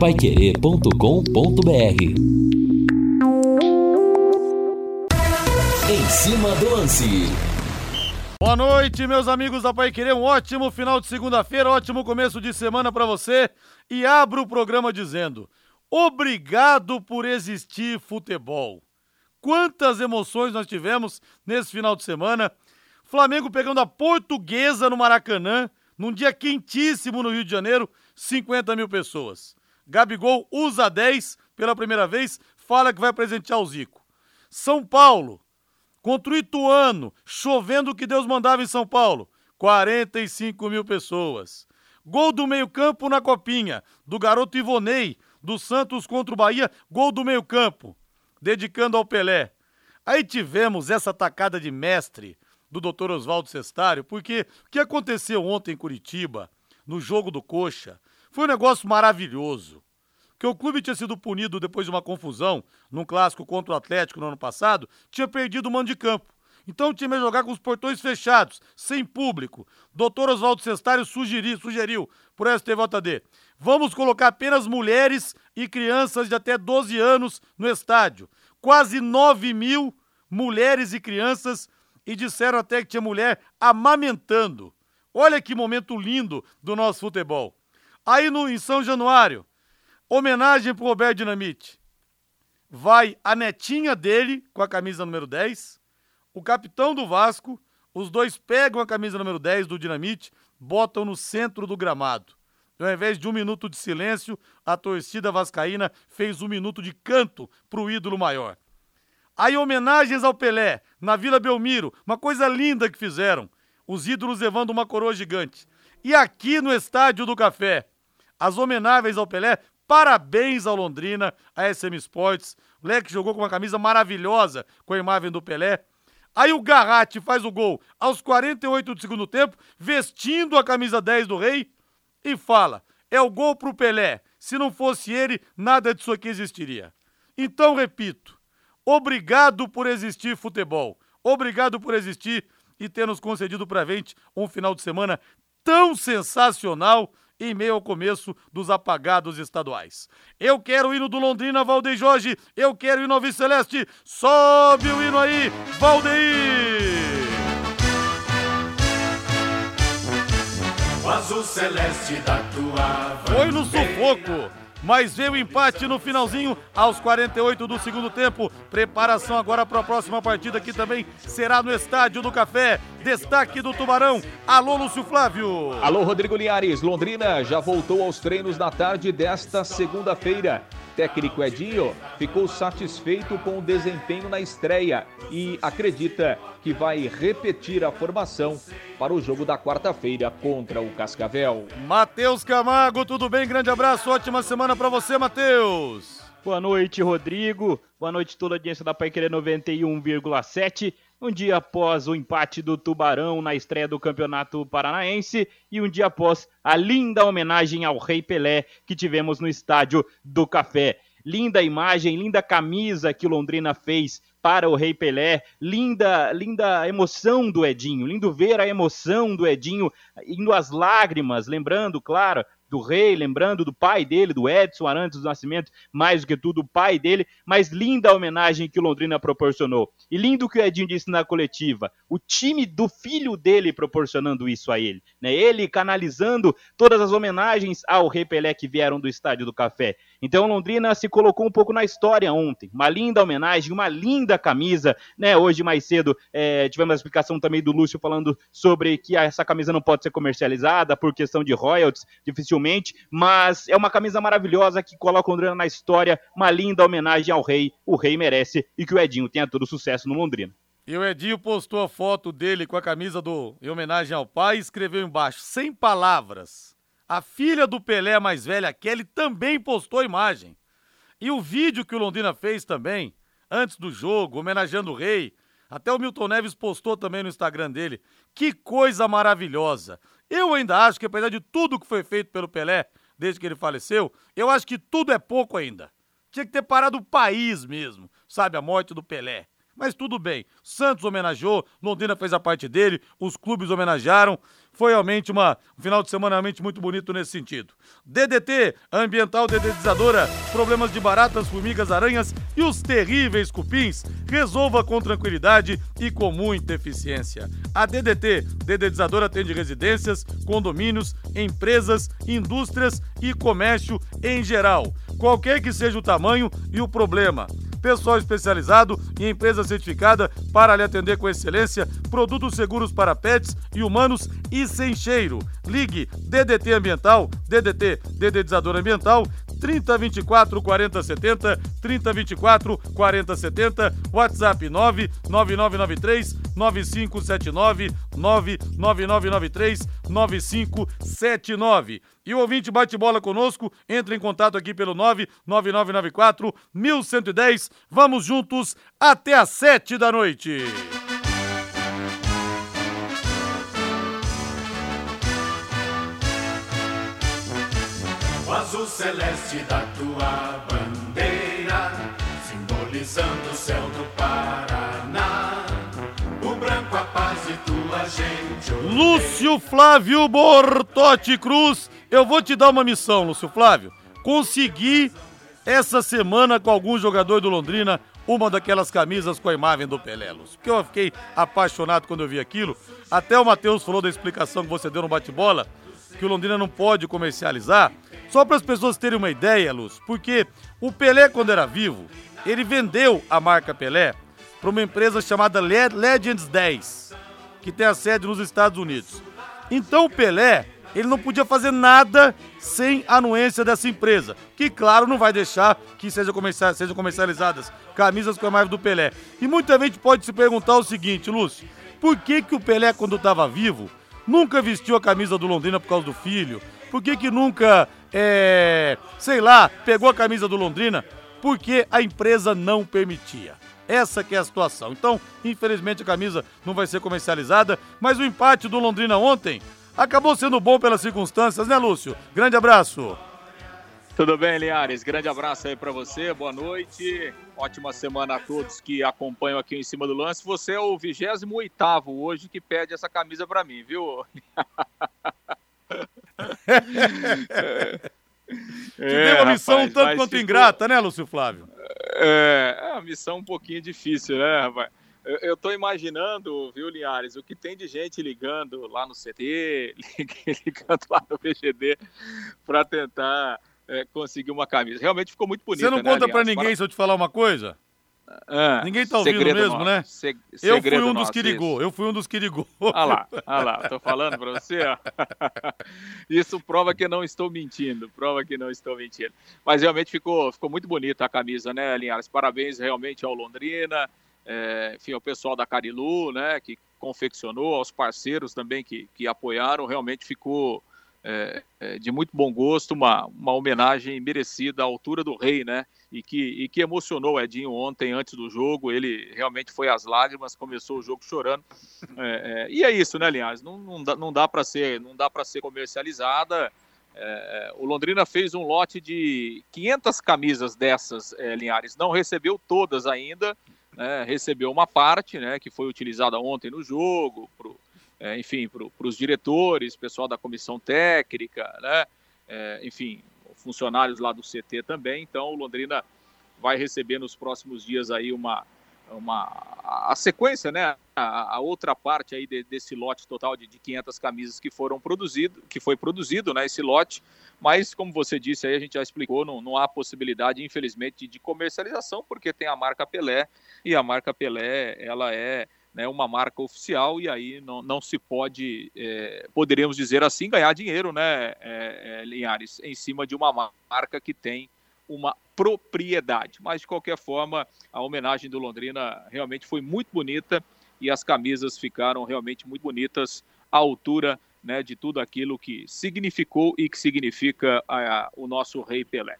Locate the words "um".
10.14-10.22, 58.44-58.48, 103.28-103.32, 106.42-106.48, 144.34-144.48, 201.22-201.30, 205.78-205.86, 241.46-241.50, 295.78-295.80, 449.90-449.94, 453.38-453.44, 470.98-471.06, 472.06-472.12, 508.54-508.62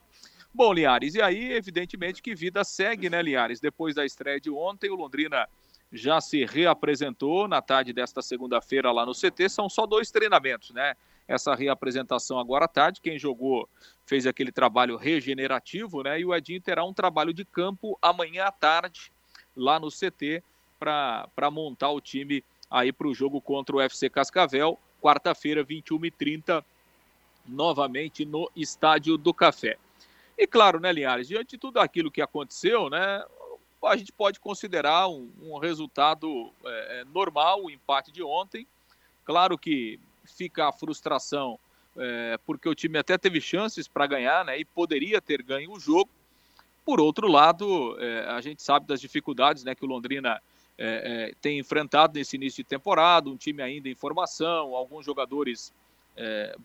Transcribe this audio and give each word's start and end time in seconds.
Bom, 0.53 0.73
Linhares, 0.73 1.15
e 1.15 1.23
aí, 1.23 1.53
evidentemente, 1.53 2.21
que 2.21 2.35
vida 2.35 2.65
segue, 2.65 3.09
né, 3.09 3.23
Linhares? 3.23 3.61
Depois 3.61 3.95
da 3.95 4.05
estreia 4.05 4.41
de 4.41 4.51
ontem, 4.51 4.91
o 4.91 4.97
Londrina 4.97 5.47
já 5.93 6.21
se 6.21 6.45
reapresentou 6.45 7.49
na 7.49 7.61
tarde 7.61 7.93
desta 7.93 8.23
segunda-feira 8.23 8.93
lá 8.93 9.05
no 9.05 9.13
CT. 9.13 9.49
São 9.49 9.69
só 9.69 9.87
dois 9.87 10.11
treinamentos, 10.11 10.71
né? 10.71 10.95
Essa 11.27 11.55
reapresentação 11.55 12.39
agora 12.39 12.65
à 12.65 12.69
tarde. 12.69 13.01
Quem 13.01 13.19
jogou 13.19 13.69
fez 14.07 14.27
aquele 14.27 14.53
trabalho 14.53 14.97
regenerativo, 14.97 16.03
né? 16.03 16.21
E 16.21 16.25
o 16.25 16.35
Edinho 16.35 16.61
terá 16.61 16.85
um 16.85 16.95
trabalho 16.95 17.33
de 17.33 17.45
campo 17.45 17.99
amanhã 18.01 18.45
à 18.45 18.53
tarde, 18.53 19.13
lá 19.57 19.79
no 19.79 19.89
CT 19.89 20.43
para 20.79 21.51
montar 21.51 21.91
o 21.91 22.01
time 22.01 22.43
aí 22.71 22.93
para 22.93 23.09
o 23.09 23.15
jogo 23.15 23.41
contra 23.41 23.77
o 23.77 23.81
FC 23.81 24.09
Cascavel, 24.09 24.79
quarta-feira, 25.03 25.65
21h30, 25.65 26.65
novamente 27.47 28.25
no 28.25 28.51
Estádio 28.55 29.19
do 29.19 29.35
Café. 29.35 29.77
E 30.39 30.47
claro, 30.47 30.81
né, 30.81 30.91
Linhares, 30.93 31.29
diante 31.29 31.51
de 31.51 31.59
tudo 31.59 31.79
aquilo 31.79 32.11
que 32.11 32.23
aconteceu, 32.23 32.89
né, 32.89 33.23
a 33.87 33.97
gente 33.97 34.13
pode 34.13 34.39
considerar 34.39 35.09
um, 35.09 35.31
um 35.43 35.59
resultado 35.59 36.53
é, 36.65 37.01
é 37.01 37.05
normal, 37.05 37.65
o 37.65 37.71
empate 37.71 38.13
de 38.13 38.23
ontem. 38.23 38.67
Claro 39.25 39.57
que 39.57 39.99
fica 40.25 40.69
a 40.69 40.73
frustração, 40.73 41.59
é, 41.97 42.39
porque 42.47 42.69
o 42.69 42.75
time 42.75 42.99
até 42.99 43.17
teve 43.19 43.41
chances 43.41 43.89
para 43.89 44.07
ganhar, 44.07 44.45
né, 44.45 44.59
e 44.59 44.65
poderia 44.65 45.21
ter 45.21 45.43
ganho 45.43 45.73
o 45.73 45.81
jogo. 45.81 46.11
Por 46.85 47.01
outro 47.01 47.29
lado, 47.29 47.97
é, 48.01 48.27
a 48.29 48.41
gente 48.41 48.63
sabe 48.63 48.87
das 48.87 49.01
dificuldades 49.01 49.65
né, 49.65 49.75
que 49.75 49.85
o 49.85 49.89
Londrina 49.89 50.41
é, 50.79 51.31
é, 51.31 51.35
tem 51.41 51.59
enfrentado 51.59 52.19
nesse 52.19 52.37
início 52.37 52.63
de 52.63 52.69
temporada, 52.69 53.29
um 53.29 53.37
time 53.37 53.63
ainda 53.63 53.89
em 53.89 53.95
formação, 53.95 54.75
alguns 54.75 55.05
jogadores 55.05 55.73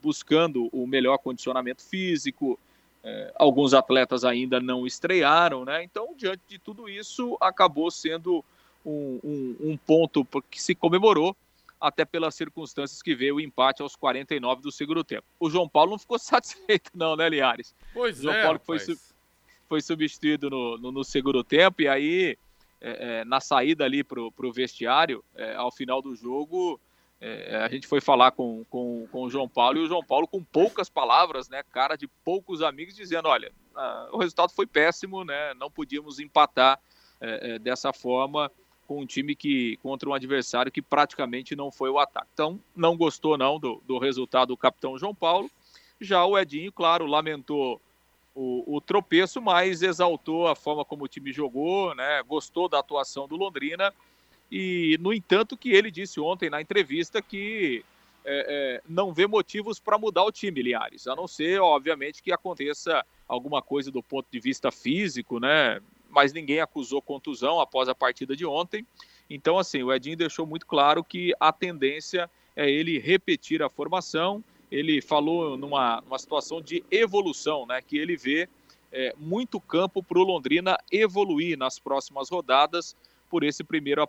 buscando 0.02 0.68
o 0.74 0.86
melhor 0.86 1.18
condicionamento 1.18 1.82
físico, 1.82 2.60
é, 3.06 3.32
alguns 3.36 3.76
atletas 3.76 4.26
ainda 4.26 4.60
não 4.60 4.88
estrearam, 4.88 5.64
né? 5.64 5.84
Então, 5.84 6.16
diante 6.18 6.42
de 6.48 6.58
tudo 6.58 6.90
isso, 6.90 7.38
acabou 7.40 7.92
sendo 7.92 8.44
um, 8.84 9.20
um, 9.24 9.56
um 9.72 9.78
ponto 9.78 10.26
que 10.50 10.60
se 10.60 10.74
comemorou, 10.74 11.38
até 11.80 12.04
pelas 12.04 12.34
circunstâncias 12.34 13.04
que 13.04 13.14
veio 13.14 13.36
o 13.36 13.40
empate 13.40 13.84
aos 13.84 13.96
49 13.96 14.64
do 14.64 14.72
segundo 14.72 15.04
tempo. 15.04 15.28
O 15.40 15.52
João 15.52 15.70
Paulo 15.70 15.92
não 15.92 16.00
ficou 16.00 16.18
satisfeito, 16.20 16.90
não, 16.96 17.16
né, 17.16 17.30
Liares? 17.30 17.76
Pois 17.94 18.20
o 18.20 18.24
João 18.24 18.36
é, 18.36 18.44
Paulo 18.44 18.60
foi, 18.66 18.80
foi 19.70 19.82
substituído 19.82 20.50
no, 20.50 20.78
no, 20.80 20.92
no 20.92 21.04
segundo 21.04 21.44
tempo, 21.44 21.84
e 21.84 21.88
aí 21.88 22.38
é, 22.82 23.20
é, 23.20 23.26
na 23.26 23.40
saída 23.40 23.86
ali 23.86 24.04
para 24.04 24.20
o 24.20 24.52
vestiário, 24.52 25.24
é, 25.36 25.54
ao 25.54 25.72
final 25.72 26.02
do 26.02 26.16
jogo, 26.16 26.80
é, 27.22 27.56
a 27.58 27.68
gente 27.70 27.88
foi 27.88 28.02
falar 28.02 28.32
com, 28.32 28.64
com, 28.70 29.08
com 29.12 29.24
o 29.24 29.30
João 29.30 29.48
Paulo 29.48 29.78
e 29.78 29.84
o 29.84 29.88
João 29.88 30.04
Paulo, 30.04 30.28
com 30.28 30.44
poucas 30.44 30.90
palavras, 30.90 31.50
né, 31.50 31.64
cara 31.72 31.96
de 31.96 32.08
poucos 32.08 32.62
amigos, 32.62 32.96
dizendo: 32.96 33.28
olha, 33.28 33.52
o 34.12 34.18
resultado 34.18 34.52
foi 34.52 34.66
péssimo, 34.66 35.24
né, 35.24 35.54
não 35.56 35.72
podíamos 35.72 36.20
empatar 36.20 36.80
é, 37.22 37.56
é, 37.56 37.60
dessa 37.60 37.94
forma 37.94 38.52
com 38.88 39.02
um 39.02 39.06
time 39.06 39.36
que 39.36 39.78
contra 39.78 40.08
um 40.08 40.14
adversário 40.14 40.72
que 40.72 40.82
praticamente 40.82 41.56
não 41.56 41.72
foi 41.72 41.90
o 41.90 41.98
ataque. 41.98 42.28
Então, 42.34 42.60
não 42.76 42.96
gostou 42.96 43.38
não 43.38 43.60
do, 43.60 43.82
do 43.88 43.98
resultado 43.98 44.50
do 44.50 44.58
capitão 44.58 44.98
João 44.98 45.16
Paulo. 45.16 45.50
Já 46.00 46.24
o 46.26 46.38
Edinho, 46.38 46.72
claro, 46.72 47.06
lamentou 47.06 47.82
o, 48.36 48.76
o, 48.76 48.82
tropeço, 48.82 49.42
mas 49.42 49.82
exaltou 49.82 50.48
a 50.48 50.56
forma 50.56 50.84
como 50.84 51.06
o 51.06 51.08
time 51.08 51.32
jogou, 51.32 51.96
né? 51.96 52.22
Gostou 52.24 52.68
da 52.68 52.80
atuação 52.80 53.28
do 53.28 53.38
Londrina 53.38 53.94
e, 54.52 54.98
no 55.00 55.14
entanto, 55.14 55.58
que 55.58 55.72
ele 55.72 55.90
disse 55.90 56.20
ontem 56.20 56.50
na 56.50 56.62
entrevista 56.62 57.22
que 57.22 57.84
é, 58.24 58.46
é, 58.78 58.82
não 58.88 59.14
vê 59.14 59.28
motivos 59.28 59.80
para 59.80 59.98
mudar 59.98 60.24
o 60.24 60.32
time, 60.32 60.62
Liares, 60.62 61.08
a 61.08 61.16
não 61.16 61.28
ser, 61.28 61.60
obviamente, 61.62 62.24
que 62.24 62.32
aconteça 62.32 63.06
alguma 63.28 63.62
coisa 63.62 63.92
do 63.92 64.02
ponto 64.02 64.28
de 64.32 64.40
vista 64.40 64.72
físico, 64.72 65.40
né? 65.40 65.80
Mas 66.10 66.34
ninguém 66.34 66.60
acusou 66.60 67.02
contusão 67.02 67.60
após 67.60 67.90
a 67.90 67.96
partida 67.96 68.36
de 68.36 68.46
ontem. 68.46 68.86
Então, 69.30 69.58
assim, 69.58 69.84
o 69.84 69.94
Edinho 69.94 70.18
deixou 70.18 70.46
muito 70.46 70.66
claro 70.66 71.04
que 71.04 71.34
a 71.40 71.52
tendência 71.52 72.30
é 72.56 72.70
ele 72.70 73.00
repetir 73.00 73.62
a 73.62 73.70
formação 73.70 74.44
ele 74.72 75.02
falou 75.02 75.58
numa, 75.58 76.02
numa 76.02 76.20
situação 76.20 76.62
de 76.62 76.84
evolução, 76.90 77.66
né? 77.66 77.82
Que 77.82 77.98
ele 77.98 78.18
vê 78.18 78.50
é, 78.92 79.14
muito 79.18 79.60
campo 79.60 80.02
para 80.02 80.20
o 80.20 80.24
Londrina 80.24 80.78
evoluir 80.92 81.58
nas 81.58 81.80
próximas 81.80 82.30
rodadas 82.30 82.96
por 83.30 83.44
esse 83.44 83.64
primeiro 83.64 84.08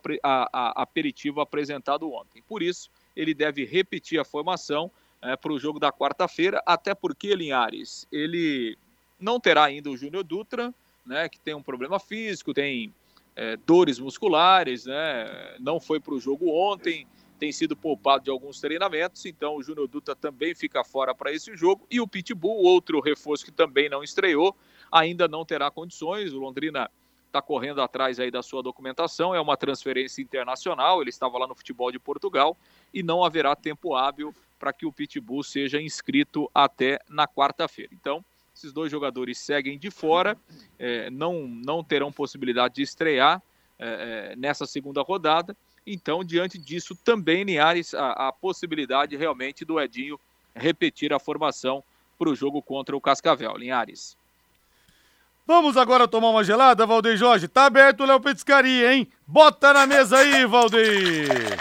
aperitivo 0.52 1.40
apresentado 1.40 2.10
ontem. 2.12 2.42
Por 2.46 2.62
isso, 2.62 2.90
ele 3.14 3.34
deve 3.34 3.64
repetir 3.64 4.18
a 4.20 4.24
formação 4.24 4.90
é, 5.22 5.36
para 5.36 5.52
o 5.52 5.58
jogo 5.58 5.78
da 5.78 5.90
quarta-feira, 5.90 6.62
até 6.66 6.94
porque, 6.94 7.34
Linhares, 7.34 8.06
ele 8.12 8.76
não 9.18 9.40
terá 9.40 9.64
ainda 9.64 9.90
o 9.90 9.96
Júnior 9.96 10.22
Dutra, 10.22 10.72
né, 11.04 11.28
que 11.28 11.40
tem 11.40 11.54
um 11.54 11.62
problema 11.62 11.98
físico, 11.98 12.52
tem 12.52 12.92
é, 13.34 13.56
dores 13.56 13.98
musculares, 13.98 14.86
né, 14.86 15.56
não 15.58 15.80
foi 15.80 15.98
para 15.98 16.14
o 16.14 16.20
jogo 16.20 16.50
ontem, 16.50 17.06
tem 17.38 17.52
sido 17.52 17.76
poupado 17.76 18.24
de 18.24 18.30
alguns 18.30 18.60
treinamentos, 18.60 19.24
então 19.26 19.56
o 19.56 19.62
Júnior 19.62 19.88
Dutra 19.88 20.14
também 20.14 20.54
fica 20.54 20.82
fora 20.82 21.14
para 21.14 21.32
esse 21.32 21.54
jogo. 21.56 21.86
E 21.90 22.00
o 22.00 22.08
Pitbull, 22.08 22.62
outro 22.64 23.00
reforço 23.00 23.44
que 23.44 23.52
também 23.52 23.88
não 23.88 24.02
estreou, 24.02 24.56
ainda 24.90 25.28
não 25.28 25.44
terá 25.44 25.70
condições. 25.70 26.32
O 26.32 26.38
Londrina 26.38 26.90
está 27.36 27.42
correndo 27.42 27.80
atrás 27.80 28.18
aí 28.18 28.30
da 28.30 28.42
sua 28.42 28.62
documentação, 28.62 29.34
é 29.34 29.40
uma 29.40 29.56
transferência 29.56 30.22
internacional, 30.22 31.00
ele 31.00 31.10
estava 31.10 31.38
lá 31.38 31.46
no 31.46 31.54
futebol 31.54 31.92
de 31.92 31.98
Portugal 31.98 32.56
e 32.92 33.02
não 33.02 33.24
haverá 33.24 33.54
tempo 33.54 33.94
hábil 33.94 34.34
para 34.58 34.72
que 34.72 34.86
o 34.86 34.92
Pitbull 34.92 35.42
seja 35.42 35.80
inscrito 35.80 36.50
até 36.54 36.98
na 37.08 37.26
quarta-feira. 37.26 37.92
Então, 37.92 38.24
esses 38.54 38.72
dois 38.72 38.90
jogadores 38.90 39.38
seguem 39.38 39.78
de 39.78 39.90
fora, 39.90 40.36
é, 40.78 41.10
não, 41.10 41.46
não 41.46 41.84
terão 41.84 42.10
possibilidade 42.10 42.76
de 42.76 42.82
estrear 42.82 43.42
é, 43.78 44.32
é, 44.32 44.36
nessa 44.36 44.66
segunda 44.66 45.02
rodada 45.02 45.54
então, 45.86 46.24
diante 46.24 46.58
disso, 46.58 46.96
também, 46.96 47.44
Niares, 47.44 47.94
a, 47.94 48.28
a 48.28 48.32
possibilidade 48.32 49.16
realmente 49.16 49.64
do 49.64 49.80
Edinho 49.80 50.18
repetir 50.52 51.12
a 51.12 51.20
formação 51.20 51.84
para 52.18 52.28
o 52.28 52.34
jogo 52.34 52.60
contra 52.60 52.96
o 52.96 53.00
Cascavel. 53.00 53.56
Linhares. 53.56 54.16
Vamos 55.46 55.76
agora 55.76 56.08
tomar 56.08 56.30
uma 56.30 56.42
gelada, 56.42 56.84
Valdeir 56.84 57.16
Jorge? 57.16 57.46
Tá 57.46 57.66
aberto 57.66 58.00
o 58.00 58.06
Léo 58.06 58.18
Petiscaria, 58.18 58.92
hein? 58.92 59.06
Bota 59.24 59.72
na 59.72 59.86
mesa 59.86 60.18
aí, 60.18 60.44
Valdeir! 60.44 61.56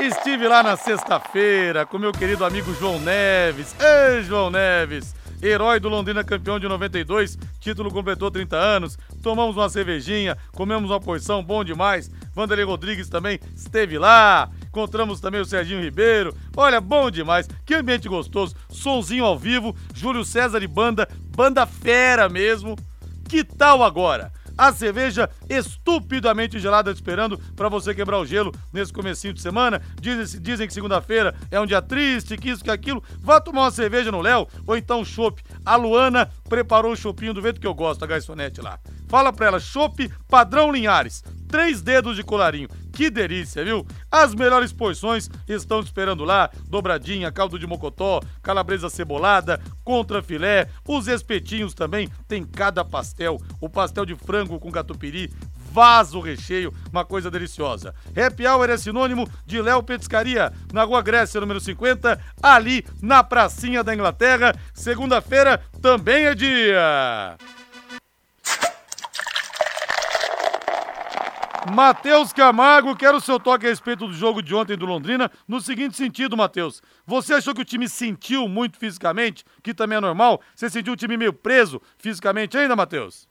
Estive 0.00 0.48
lá 0.48 0.62
na 0.62 0.74
sexta-feira 0.74 1.84
com 1.84 1.98
meu 1.98 2.12
querido 2.12 2.46
amigo 2.46 2.74
João 2.74 2.98
Neves. 2.98 3.76
Ei, 3.78 4.22
João 4.22 4.48
Neves! 4.48 5.14
herói 5.42 5.80
do 5.80 5.88
Londrina 5.88 6.22
campeão 6.22 6.58
de 6.58 6.68
92, 6.68 7.38
título 7.60 7.90
completou 7.90 8.30
30 8.30 8.56
anos. 8.56 8.98
Tomamos 9.22 9.56
uma 9.56 9.68
cervejinha, 9.68 10.36
comemos 10.52 10.90
uma 10.90 11.00
porção, 11.00 11.42
bom 11.42 11.64
demais. 11.64 12.10
Vanderlei 12.34 12.64
Rodrigues 12.64 13.08
também 13.08 13.38
esteve 13.54 13.98
lá. 13.98 14.50
Encontramos 14.66 15.20
também 15.20 15.40
o 15.40 15.44
Serginho 15.44 15.82
Ribeiro. 15.82 16.34
Olha, 16.56 16.80
bom 16.80 17.10
demais. 17.10 17.48
Que 17.66 17.74
ambiente 17.74 18.08
gostoso. 18.08 18.54
Sonzinho 18.68 19.24
ao 19.24 19.38
vivo, 19.38 19.74
Júlio 19.94 20.24
César 20.24 20.62
e 20.62 20.66
banda, 20.66 21.08
banda 21.36 21.66
fera 21.66 22.28
mesmo. 22.28 22.76
Que 23.30 23.44
tal 23.44 23.84
agora? 23.84 24.32
a 24.58 24.72
cerveja 24.72 25.30
estupidamente 25.48 26.58
gelada 26.58 26.90
esperando 26.90 27.38
para 27.56 27.70
você 27.70 27.94
quebrar 27.94 28.18
o 28.18 28.26
gelo 28.26 28.52
nesse 28.70 28.92
comecinho 28.92 29.32
de 29.32 29.40
semana. 29.40 29.80
Dizem, 29.98 30.38
dizem 30.42 30.66
que 30.66 30.74
segunda-feira 30.74 31.34
é 31.50 31.58
um 31.58 31.64
dia 31.64 31.80
triste, 31.80 32.36
que 32.36 32.50
isso, 32.50 32.62
que 32.62 32.70
aquilo. 32.70 33.02
Vá 33.20 33.40
tomar 33.40 33.62
uma 33.62 33.70
cerveja 33.70 34.12
no 34.12 34.20
Léo 34.20 34.46
ou 34.66 34.76
então 34.76 35.02
um. 35.02 35.42
A 35.64 35.76
Luana 35.76 36.28
preparou 36.46 36.92
o 36.92 36.96
chopinho 36.96 37.32
do 37.32 37.40
jeito 37.40 37.58
que 37.58 37.66
eu 37.66 37.72
gosto, 37.72 38.04
a 38.04 38.06
garçonete 38.06 38.60
lá. 38.60 38.78
Fala 39.08 39.32
pra 39.32 39.46
ela, 39.46 39.60
chopp 39.60 40.12
padrão 40.28 40.70
Linhares. 40.70 41.24
Três 41.50 41.82
dedos 41.82 42.16
de 42.16 42.22
colarinho. 42.22 42.68
Que 42.92 43.10
delícia, 43.10 43.64
viu? 43.64 43.86
As 44.10 44.34
melhores 44.34 44.72
porções 44.72 45.28
estão 45.48 45.82
te 45.82 45.86
esperando 45.86 46.24
lá: 46.24 46.50
dobradinha, 46.68 47.32
caldo 47.32 47.58
de 47.58 47.66
mocotó, 47.66 48.20
calabresa 48.42 48.88
cebolada, 48.88 49.60
contra 49.82 50.22
filé, 50.22 50.68
os 50.86 51.08
espetinhos 51.08 51.74
também. 51.74 52.08
Tem 52.28 52.44
cada 52.44 52.84
pastel: 52.84 53.38
o 53.60 53.68
pastel 53.68 54.06
de 54.06 54.14
frango 54.14 54.60
com 54.60 54.70
catupiry, 54.70 55.30
vaso 55.72 56.20
recheio, 56.20 56.72
uma 56.92 57.04
coisa 57.04 57.30
deliciosa. 57.30 57.94
Happy 58.16 58.46
Hour 58.46 58.70
é 58.70 58.76
sinônimo 58.76 59.28
de 59.44 59.60
Léo 59.60 59.82
Petiscaria, 59.82 60.52
na 60.72 60.84
Rua 60.84 61.02
Grécia, 61.02 61.40
número 61.40 61.60
50, 61.60 62.20
ali 62.42 62.84
na 63.02 63.24
pracinha 63.24 63.82
da 63.82 63.94
Inglaterra. 63.94 64.54
Segunda-feira 64.72 65.60
também 65.80 66.26
é 66.26 66.34
dia. 66.34 67.36
Matheus 71.68 72.32
Camargo, 72.32 72.96
quero 72.96 73.18
o 73.18 73.20
seu 73.20 73.38
toque 73.38 73.66
a 73.66 73.68
respeito 73.68 74.06
do 74.06 74.14
jogo 74.14 74.42
de 74.42 74.54
ontem 74.54 74.76
do 74.76 74.86
Londrina, 74.86 75.30
no 75.46 75.60
seguinte 75.60 75.96
sentido, 75.96 76.36
Matheus. 76.36 76.82
Você 77.06 77.34
achou 77.34 77.54
que 77.54 77.60
o 77.60 77.64
time 77.64 77.88
sentiu 77.88 78.48
muito 78.48 78.78
fisicamente, 78.78 79.44
que 79.62 79.74
também 79.74 79.98
é 79.98 80.00
normal? 80.00 80.40
Você 80.54 80.70
sentiu 80.70 80.94
o 80.94 80.96
time 80.96 81.18
meio 81.18 81.32
preso 81.32 81.80
fisicamente 81.98 82.56
ainda, 82.56 82.74
Matheus? 82.74 83.28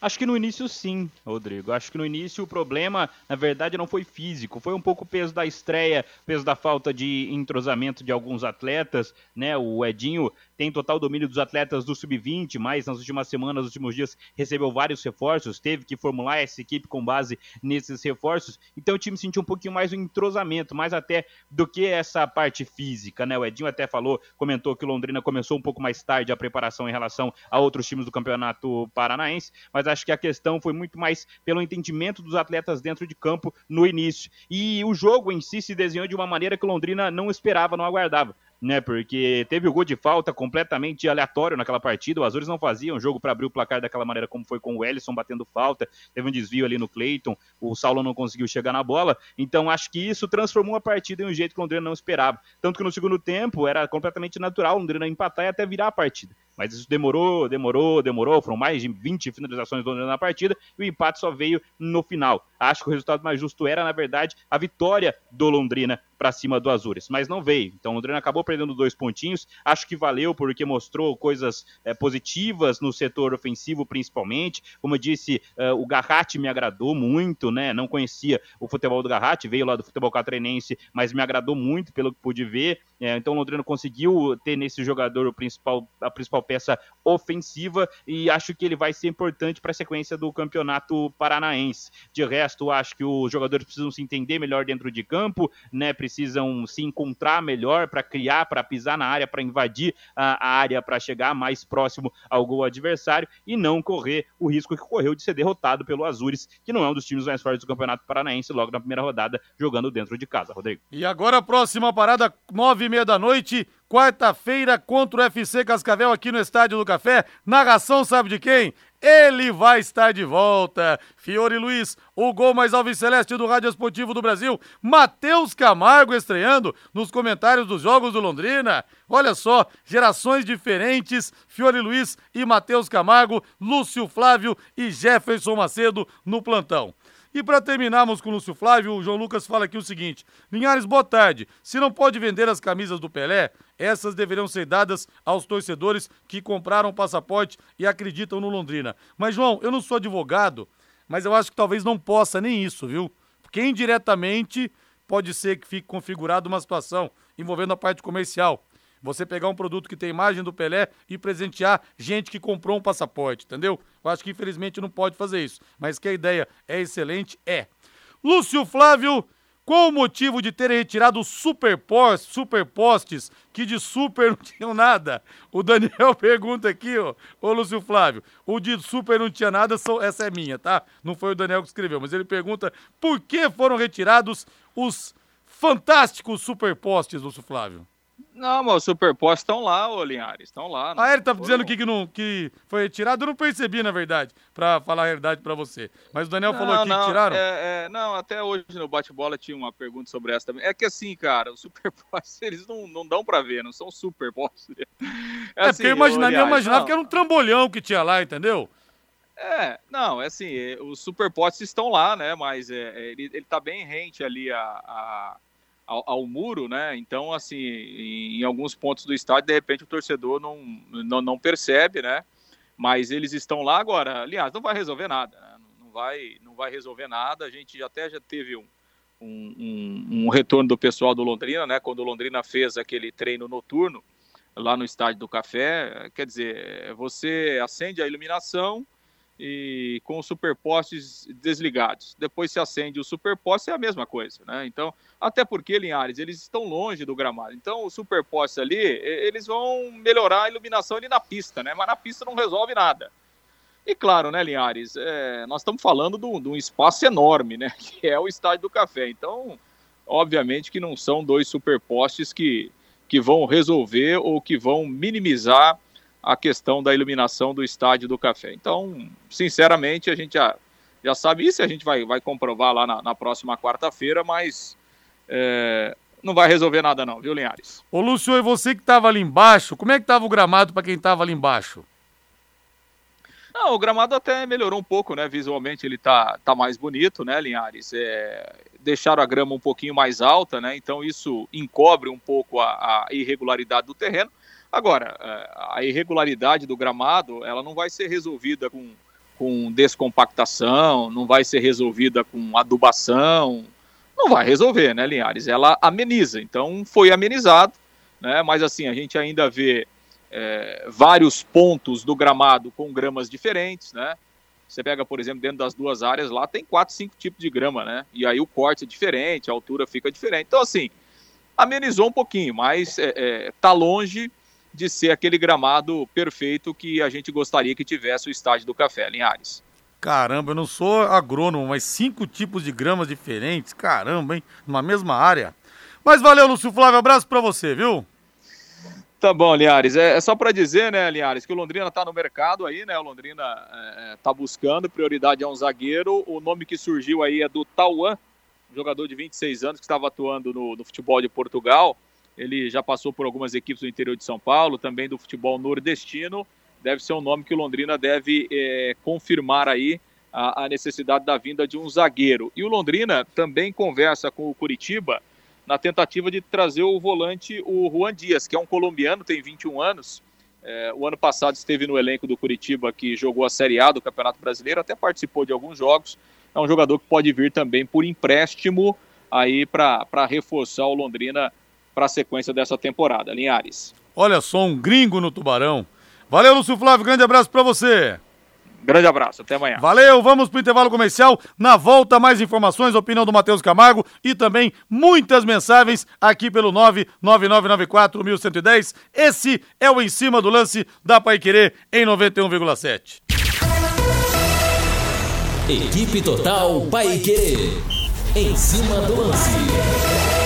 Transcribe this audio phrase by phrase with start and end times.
[0.00, 1.72] Acho que no início sim, Rodrigo.
[1.72, 5.06] Acho que no início o problema, na verdade, não foi físico, foi um pouco o
[5.06, 9.56] peso da estreia, peso da falta de entrosamento de alguns atletas, né?
[9.56, 13.94] O Edinho tem total domínio dos atletas do sub-20, mas nas últimas semanas, nos últimos
[13.94, 18.58] dias, recebeu vários reforços, teve que formular essa equipe com base nesses reforços.
[18.76, 22.64] Então o time sentiu um pouquinho mais o entrosamento, mais até do que essa parte
[22.64, 23.38] física, né?
[23.38, 26.92] O Edinho até falou, comentou que Londrina começou um pouco mais tarde a preparação em
[26.92, 31.24] relação a outros times do Campeonato Paranaense, mas acho que a questão foi muito mais
[31.44, 34.28] pelo entendimento dos atletas dentro de campo no início.
[34.50, 37.84] E o jogo em si se desenhou de uma maneira que Londrina não esperava, não
[37.84, 38.80] aguardava né?
[38.80, 42.20] Porque teve o gol de falta completamente aleatório naquela partida.
[42.20, 44.76] O Azures não fazia um jogo para abrir o placar daquela maneira como foi com
[44.76, 45.88] o Ellison batendo falta.
[46.12, 47.36] Teve um desvio ali no Cleiton.
[47.60, 49.16] O Saulo não conseguiu chegar na bola.
[49.36, 52.40] Então acho que isso transformou a partida em um jeito que o Londrina não esperava.
[52.60, 55.92] Tanto que no segundo tempo era completamente natural o Londrina empatar e até virar a
[55.92, 56.34] partida.
[56.58, 58.42] Mas isso demorou, demorou, demorou.
[58.42, 62.44] Foram mais de 20 finalizações do na partida e o empate só veio no final.
[62.58, 66.58] Acho que o resultado mais justo era, na verdade, a vitória do Londrina para cima
[66.58, 67.72] do Azures, mas não veio.
[67.78, 69.46] Então o Londrina acabou perdendo dois pontinhos.
[69.64, 74.60] Acho que valeu porque mostrou coisas é, positivas no setor ofensivo, principalmente.
[74.82, 77.72] Como eu disse, uh, o Garratti me agradou muito, né?
[77.72, 81.92] Não conhecia o futebol do Garratti, veio lá do futebol catarinense, mas me agradou muito
[81.92, 82.80] pelo que pude ver.
[83.00, 88.54] É, então Londrina conseguiu ter nesse jogador o principal, a principal peça ofensiva e acho
[88.54, 91.90] que ele vai ser importante para a sequência do campeonato paranaense.
[92.12, 95.92] De resto, acho que os jogadores precisam se entender melhor dentro de campo, né?
[95.92, 100.82] Precisam se encontrar melhor para criar, para pisar na área, para invadir a, a área,
[100.82, 105.22] para chegar mais próximo ao gol adversário e não correr o risco que correu de
[105.22, 108.52] ser derrotado pelo Azures, que não é um dos times mais fortes do campeonato paranaense,
[108.52, 110.80] logo na primeira rodada, jogando dentro de casa, Rodrigo.
[110.90, 116.10] E agora a próxima parada, nove e meia da noite, quarta-feira contra o FC Cascavel
[116.10, 117.24] aqui no Estádio do Café.
[117.44, 118.74] Narração sabe de quem?
[119.00, 120.98] Ele vai estar de volta.
[121.16, 124.58] Fiore Luiz, o gol mais alves celeste do Rádio Esportivo do Brasil.
[124.82, 128.84] Matheus Camargo estreando nos comentários dos jogos do Londrina.
[129.08, 131.32] Olha só, gerações diferentes.
[131.46, 136.92] Fiore Luiz e Matheus Camargo, Lúcio Flávio e Jefferson Macedo no plantão.
[137.32, 140.84] E para terminarmos com o Lúcio Flávio, o João Lucas fala aqui o seguinte: Linhares,
[140.84, 141.46] boa tarde.
[141.62, 146.40] Se não pode vender as camisas do Pelé, essas deveriam ser dadas aos torcedores que
[146.40, 148.96] compraram o passaporte e acreditam no Londrina.
[149.16, 150.66] Mas, João, eu não sou advogado,
[151.06, 153.12] mas eu acho que talvez não possa nem isso, viu?
[153.42, 154.72] Porque indiretamente
[155.06, 158.64] pode ser que fique configurada uma situação envolvendo a parte comercial.
[159.02, 162.82] Você pegar um produto que tem imagem do Pelé e presentear gente que comprou um
[162.82, 163.78] passaporte, entendeu?
[164.04, 165.60] Eu acho que infelizmente não pode fazer isso.
[165.78, 167.66] Mas que a ideia é excelente, é.
[168.22, 169.24] Lúcio Flávio,
[169.68, 175.22] qual o motivo de terem retirado os superpostes, superpostes que de super não tinham nada?
[175.52, 180.26] O Daniel pergunta aqui, ó, ô Lúcio Flávio, o de super não tinha nada, essa
[180.26, 180.82] é minha, tá?
[181.04, 186.40] Não foi o Daniel que escreveu, mas ele pergunta por que foram retirados os fantásticos
[186.40, 187.86] superpostes, Lúcio Flávio?
[188.38, 190.94] Não, mas os superpostos estão lá, ô Linhares, estão lá.
[190.96, 191.40] Ah, ele tá foram...
[191.44, 195.06] dizendo que, que, não, que foi retirado, eu não percebi, na verdade, pra falar a
[195.06, 195.90] verdade pra você.
[196.12, 197.36] Mas o Daniel não, falou aqui não, que tiraram?
[197.36, 200.64] É, é, não, até hoje no bate-bola tinha uma pergunta sobre essa também.
[200.64, 204.76] É que assim, cara, os superpostos, eles não, não dão pra ver, não são superpostos.
[204.78, 204.84] É,
[205.56, 208.68] é assim, porque eu imaginava, eu imaginava que era um trambolhão que tinha lá, entendeu?
[209.36, 213.84] É, não, é assim, os superpostos estão lá, né, mas é, ele, ele tá bem
[213.84, 215.36] rente ali a, a
[215.88, 216.94] ao, ao, muro, né?
[216.96, 220.58] Então, assim, em, em, alguns pontos do estádio, de repente o torcedor não,
[220.90, 222.22] não, não, percebe, né?
[222.76, 224.22] Mas eles estão lá agora.
[224.22, 225.56] Aliás, não vai resolver nada, né?
[225.80, 227.46] Não vai, não vai resolver nada.
[227.46, 228.66] A gente até já teve um,
[229.18, 231.80] um, um, um retorno do pessoal do Londrina, né?
[231.80, 234.04] Quando o Londrina fez aquele treino noturno
[234.54, 238.86] lá no estádio do Café, quer dizer, você acende a iluminação
[239.38, 242.16] e com os superpostes desligados.
[242.18, 244.66] Depois se acende o superposte, é a mesma coisa, né?
[244.66, 247.54] Então, até porque, Linhares, eles estão longe do gramado.
[247.54, 251.72] Então, os superpostes ali, eles vão melhorar a iluminação ali na pista, né?
[251.74, 253.12] Mas na pista não resolve nada.
[253.86, 257.72] E claro, né, Linhares, é, nós estamos falando de um espaço enorme, né?
[257.78, 259.08] Que é o Estádio do Café.
[259.08, 259.58] Então,
[260.06, 262.72] obviamente que não são dois superpostes que,
[263.06, 265.78] que vão resolver ou que vão minimizar
[266.22, 268.52] a questão da iluminação do estádio do Café.
[268.52, 270.56] Então, sinceramente, a gente já,
[271.02, 274.76] já sabe isso, a gente vai, vai comprovar lá na, na próxima quarta-feira, mas
[275.28, 277.82] é, não vai resolver nada não, viu, Linhares?
[277.90, 280.82] Ô, Lúcio, e você que estava ali embaixo, como é que estava o gramado para
[280.82, 281.84] quem estava ali embaixo?
[283.54, 285.28] Não, o gramado até melhorou um pouco, né?
[285.28, 287.92] Visualmente ele tá, tá mais bonito, né, Linhares?
[287.92, 290.76] É, deixaram a grama um pouquinho mais alta, né?
[290.76, 294.30] Então isso encobre um pouco a, a irregularidade do terreno.
[294.70, 298.90] Agora, é, a irregularidade do gramado, ela não vai ser resolvida com,
[299.38, 303.64] com descompactação, não vai ser resolvida com adubação,
[304.16, 305.48] não vai resolver, né, Linhares?
[305.48, 307.72] Ela ameniza, então foi amenizado,
[308.20, 308.42] né?
[308.42, 309.86] Mas assim, a gente ainda vê
[310.30, 314.14] é, vários pontos do gramado com gramas diferentes, né?
[314.68, 317.84] Você pega, por exemplo, dentro das duas áreas lá, tem quatro, cinco tipos de grama,
[317.84, 318.04] né?
[318.12, 320.46] E aí o corte é diferente, a altura fica diferente.
[320.46, 320.90] Então, assim,
[321.56, 324.30] amenizou um pouquinho, mas é, é, tá longe
[324.72, 329.08] de ser aquele gramado perfeito que a gente gostaria que tivesse o estádio do Café,
[329.08, 329.62] Linhares.
[330.00, 334.42] Caramba, eu não sou agrônomo, mas cinco tipos de gramas diferentes, caramba, hein?
[334.66, 335.54] Numa mesma área.
[336.04, 338.06] Mas valeu, Lúcio Flávio, abraço para você, viu?
[339.20, 339.96] Tá bom, Linhares.
[339.96, 342.96] É, é só para dizer, né, Linhares, que o Londrina tá no mercado aí, né?
[342.96, 346.22] O Londrina é, é, tá buscando, prioridade é um zagueiro.
[346.24, 348.16] O nome que surgiu aí é do Tauan,
[348.72, 351.96] jogador de 26 anos que estava atuando no, no, futebol de Portugal.
[352.38, 356.46] Ele já passou por algumas equipes do interior de São Paulo, também do futebol nordestino.
[356.82, 360.00] Deve ser um nome que o Londrina deve é, confirmar aí
[360.32, 362.52] a, a necessidade da vinda de um zagueiro.
[362.54, 365.20] E o Londrina também conversa com o Curitiba
[365.66, 369.82] na tentativa de trazer o volante, o Juan Dias, que é um colombiano, tem 21
[369.82, 370.22] anos.
[370.62, 374.00] É, o ano passado esteve no elenco do Curitiba, que jogou a Série A do
[374.00, 376.16] Campeonato Brasileiro, até participou de alguns jogos.
[376.54, 378.96] É um jogador que pode vir também por empréstimo
[379.30, 381.52] aí para reforçar o Londrina
[381.98, 383.34] para a sequência dessa temporada.
[383.34, 383.92] Linhares.
[384.14, 385.84] Olha só, um gringo no Tubarão.
[386.30, 388.20] Valeu, Lúcio Flávio, grande abraço para você.
[388.84, 389.78] Grande abraço, até amanhã.
[389.80, 391.40] Valeu, vamos pro intervalo comercial.
[391.58, 398.94] Na volta, mais informações, opinião do Matheus Camargo e também muitas mensagens aqui pelo 99994-1110.
[399.12, 403.22] Esse é o Em Cima do Lance da Pai Querer em 91,7.
[405.68, 407.72] Equipe Total Pai Querer.
[408.36, 410.37] Em cima do lance.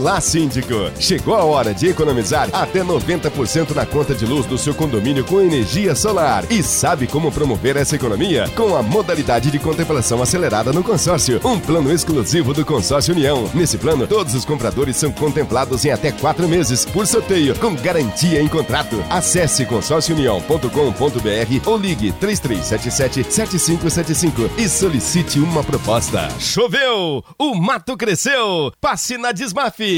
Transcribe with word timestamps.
Olá, 0.00 0.18
síndico! 0.18 0.90
Chegou 0.98 1.34
a 1.34 1.44
hora 1.44 1.74
de 1.74 1.88
economizar 1.88 2.48
até 2.54 2.82
90% 2.82 3.74
na 3.74 3.84
conta 3.84 4.14
de 4.14 4.24
luz 4.24 4.46
do 4.46 4.56
seu 4.56 4.74
condomínio 4.74 5.22
com 5.26 5.42
energia 5.42 5.94
solar. 5.94 6.50
E 6.50 6.62
sabe 6.62 7.06
como 7.06 7.30
promover 7.30 7.76
essa 7.76 7.96
economia? 7.96 8.48
Com 8.56 8.74
a 8.74 8.82
modalidade 8.82 9.50
de 9.50 9.58
contemplação 9.58 10.22
acelerada 10.22 10.72
no 10.72 10.82
consórcio, 10.82 11.38
um 11.44 11.60
plano 11.60 11.92
exclusivo 11.92 12.54
do 12.54 12.64
Consórcio 12.64 13.14
União. 13.14 13.50
Nesse 13.52 13.76
plano, 13.76 14.06
todos 14.06 14.34
os 14.34 14.46
compradores 14.46 14.96
são 14.96 15.12
contemplados 15.12 15.84
em 15.84 15.90
até 15.90 16.10
quatro 16.10 16.48
meses, 16.48 16.86
por 16.86 17.06
sorteio, 17.06 17.54
com 17.58 17.74
garantia 17.74 18.40
em 18.40 18.48
contrato. 18.48 19.04
Acesse 19.10 19.66
consórciounião.com.br 19.66 21.66
ou 21.66 21.76
ligue 21.76 22.10
3377-7575 22.12 24.50
e 24.56 24.66
solicite 24.66 25.38
uma 25.38 25.62
proposta. 25.62 26.26
Choveu! 26.38 27.22
O 27.38 27.54
mato 27.54 27.98
cresceu! 27.98 28.72
Passe 28.80 29.18
na 29.18 29.30
Desmaf 29.30 29.89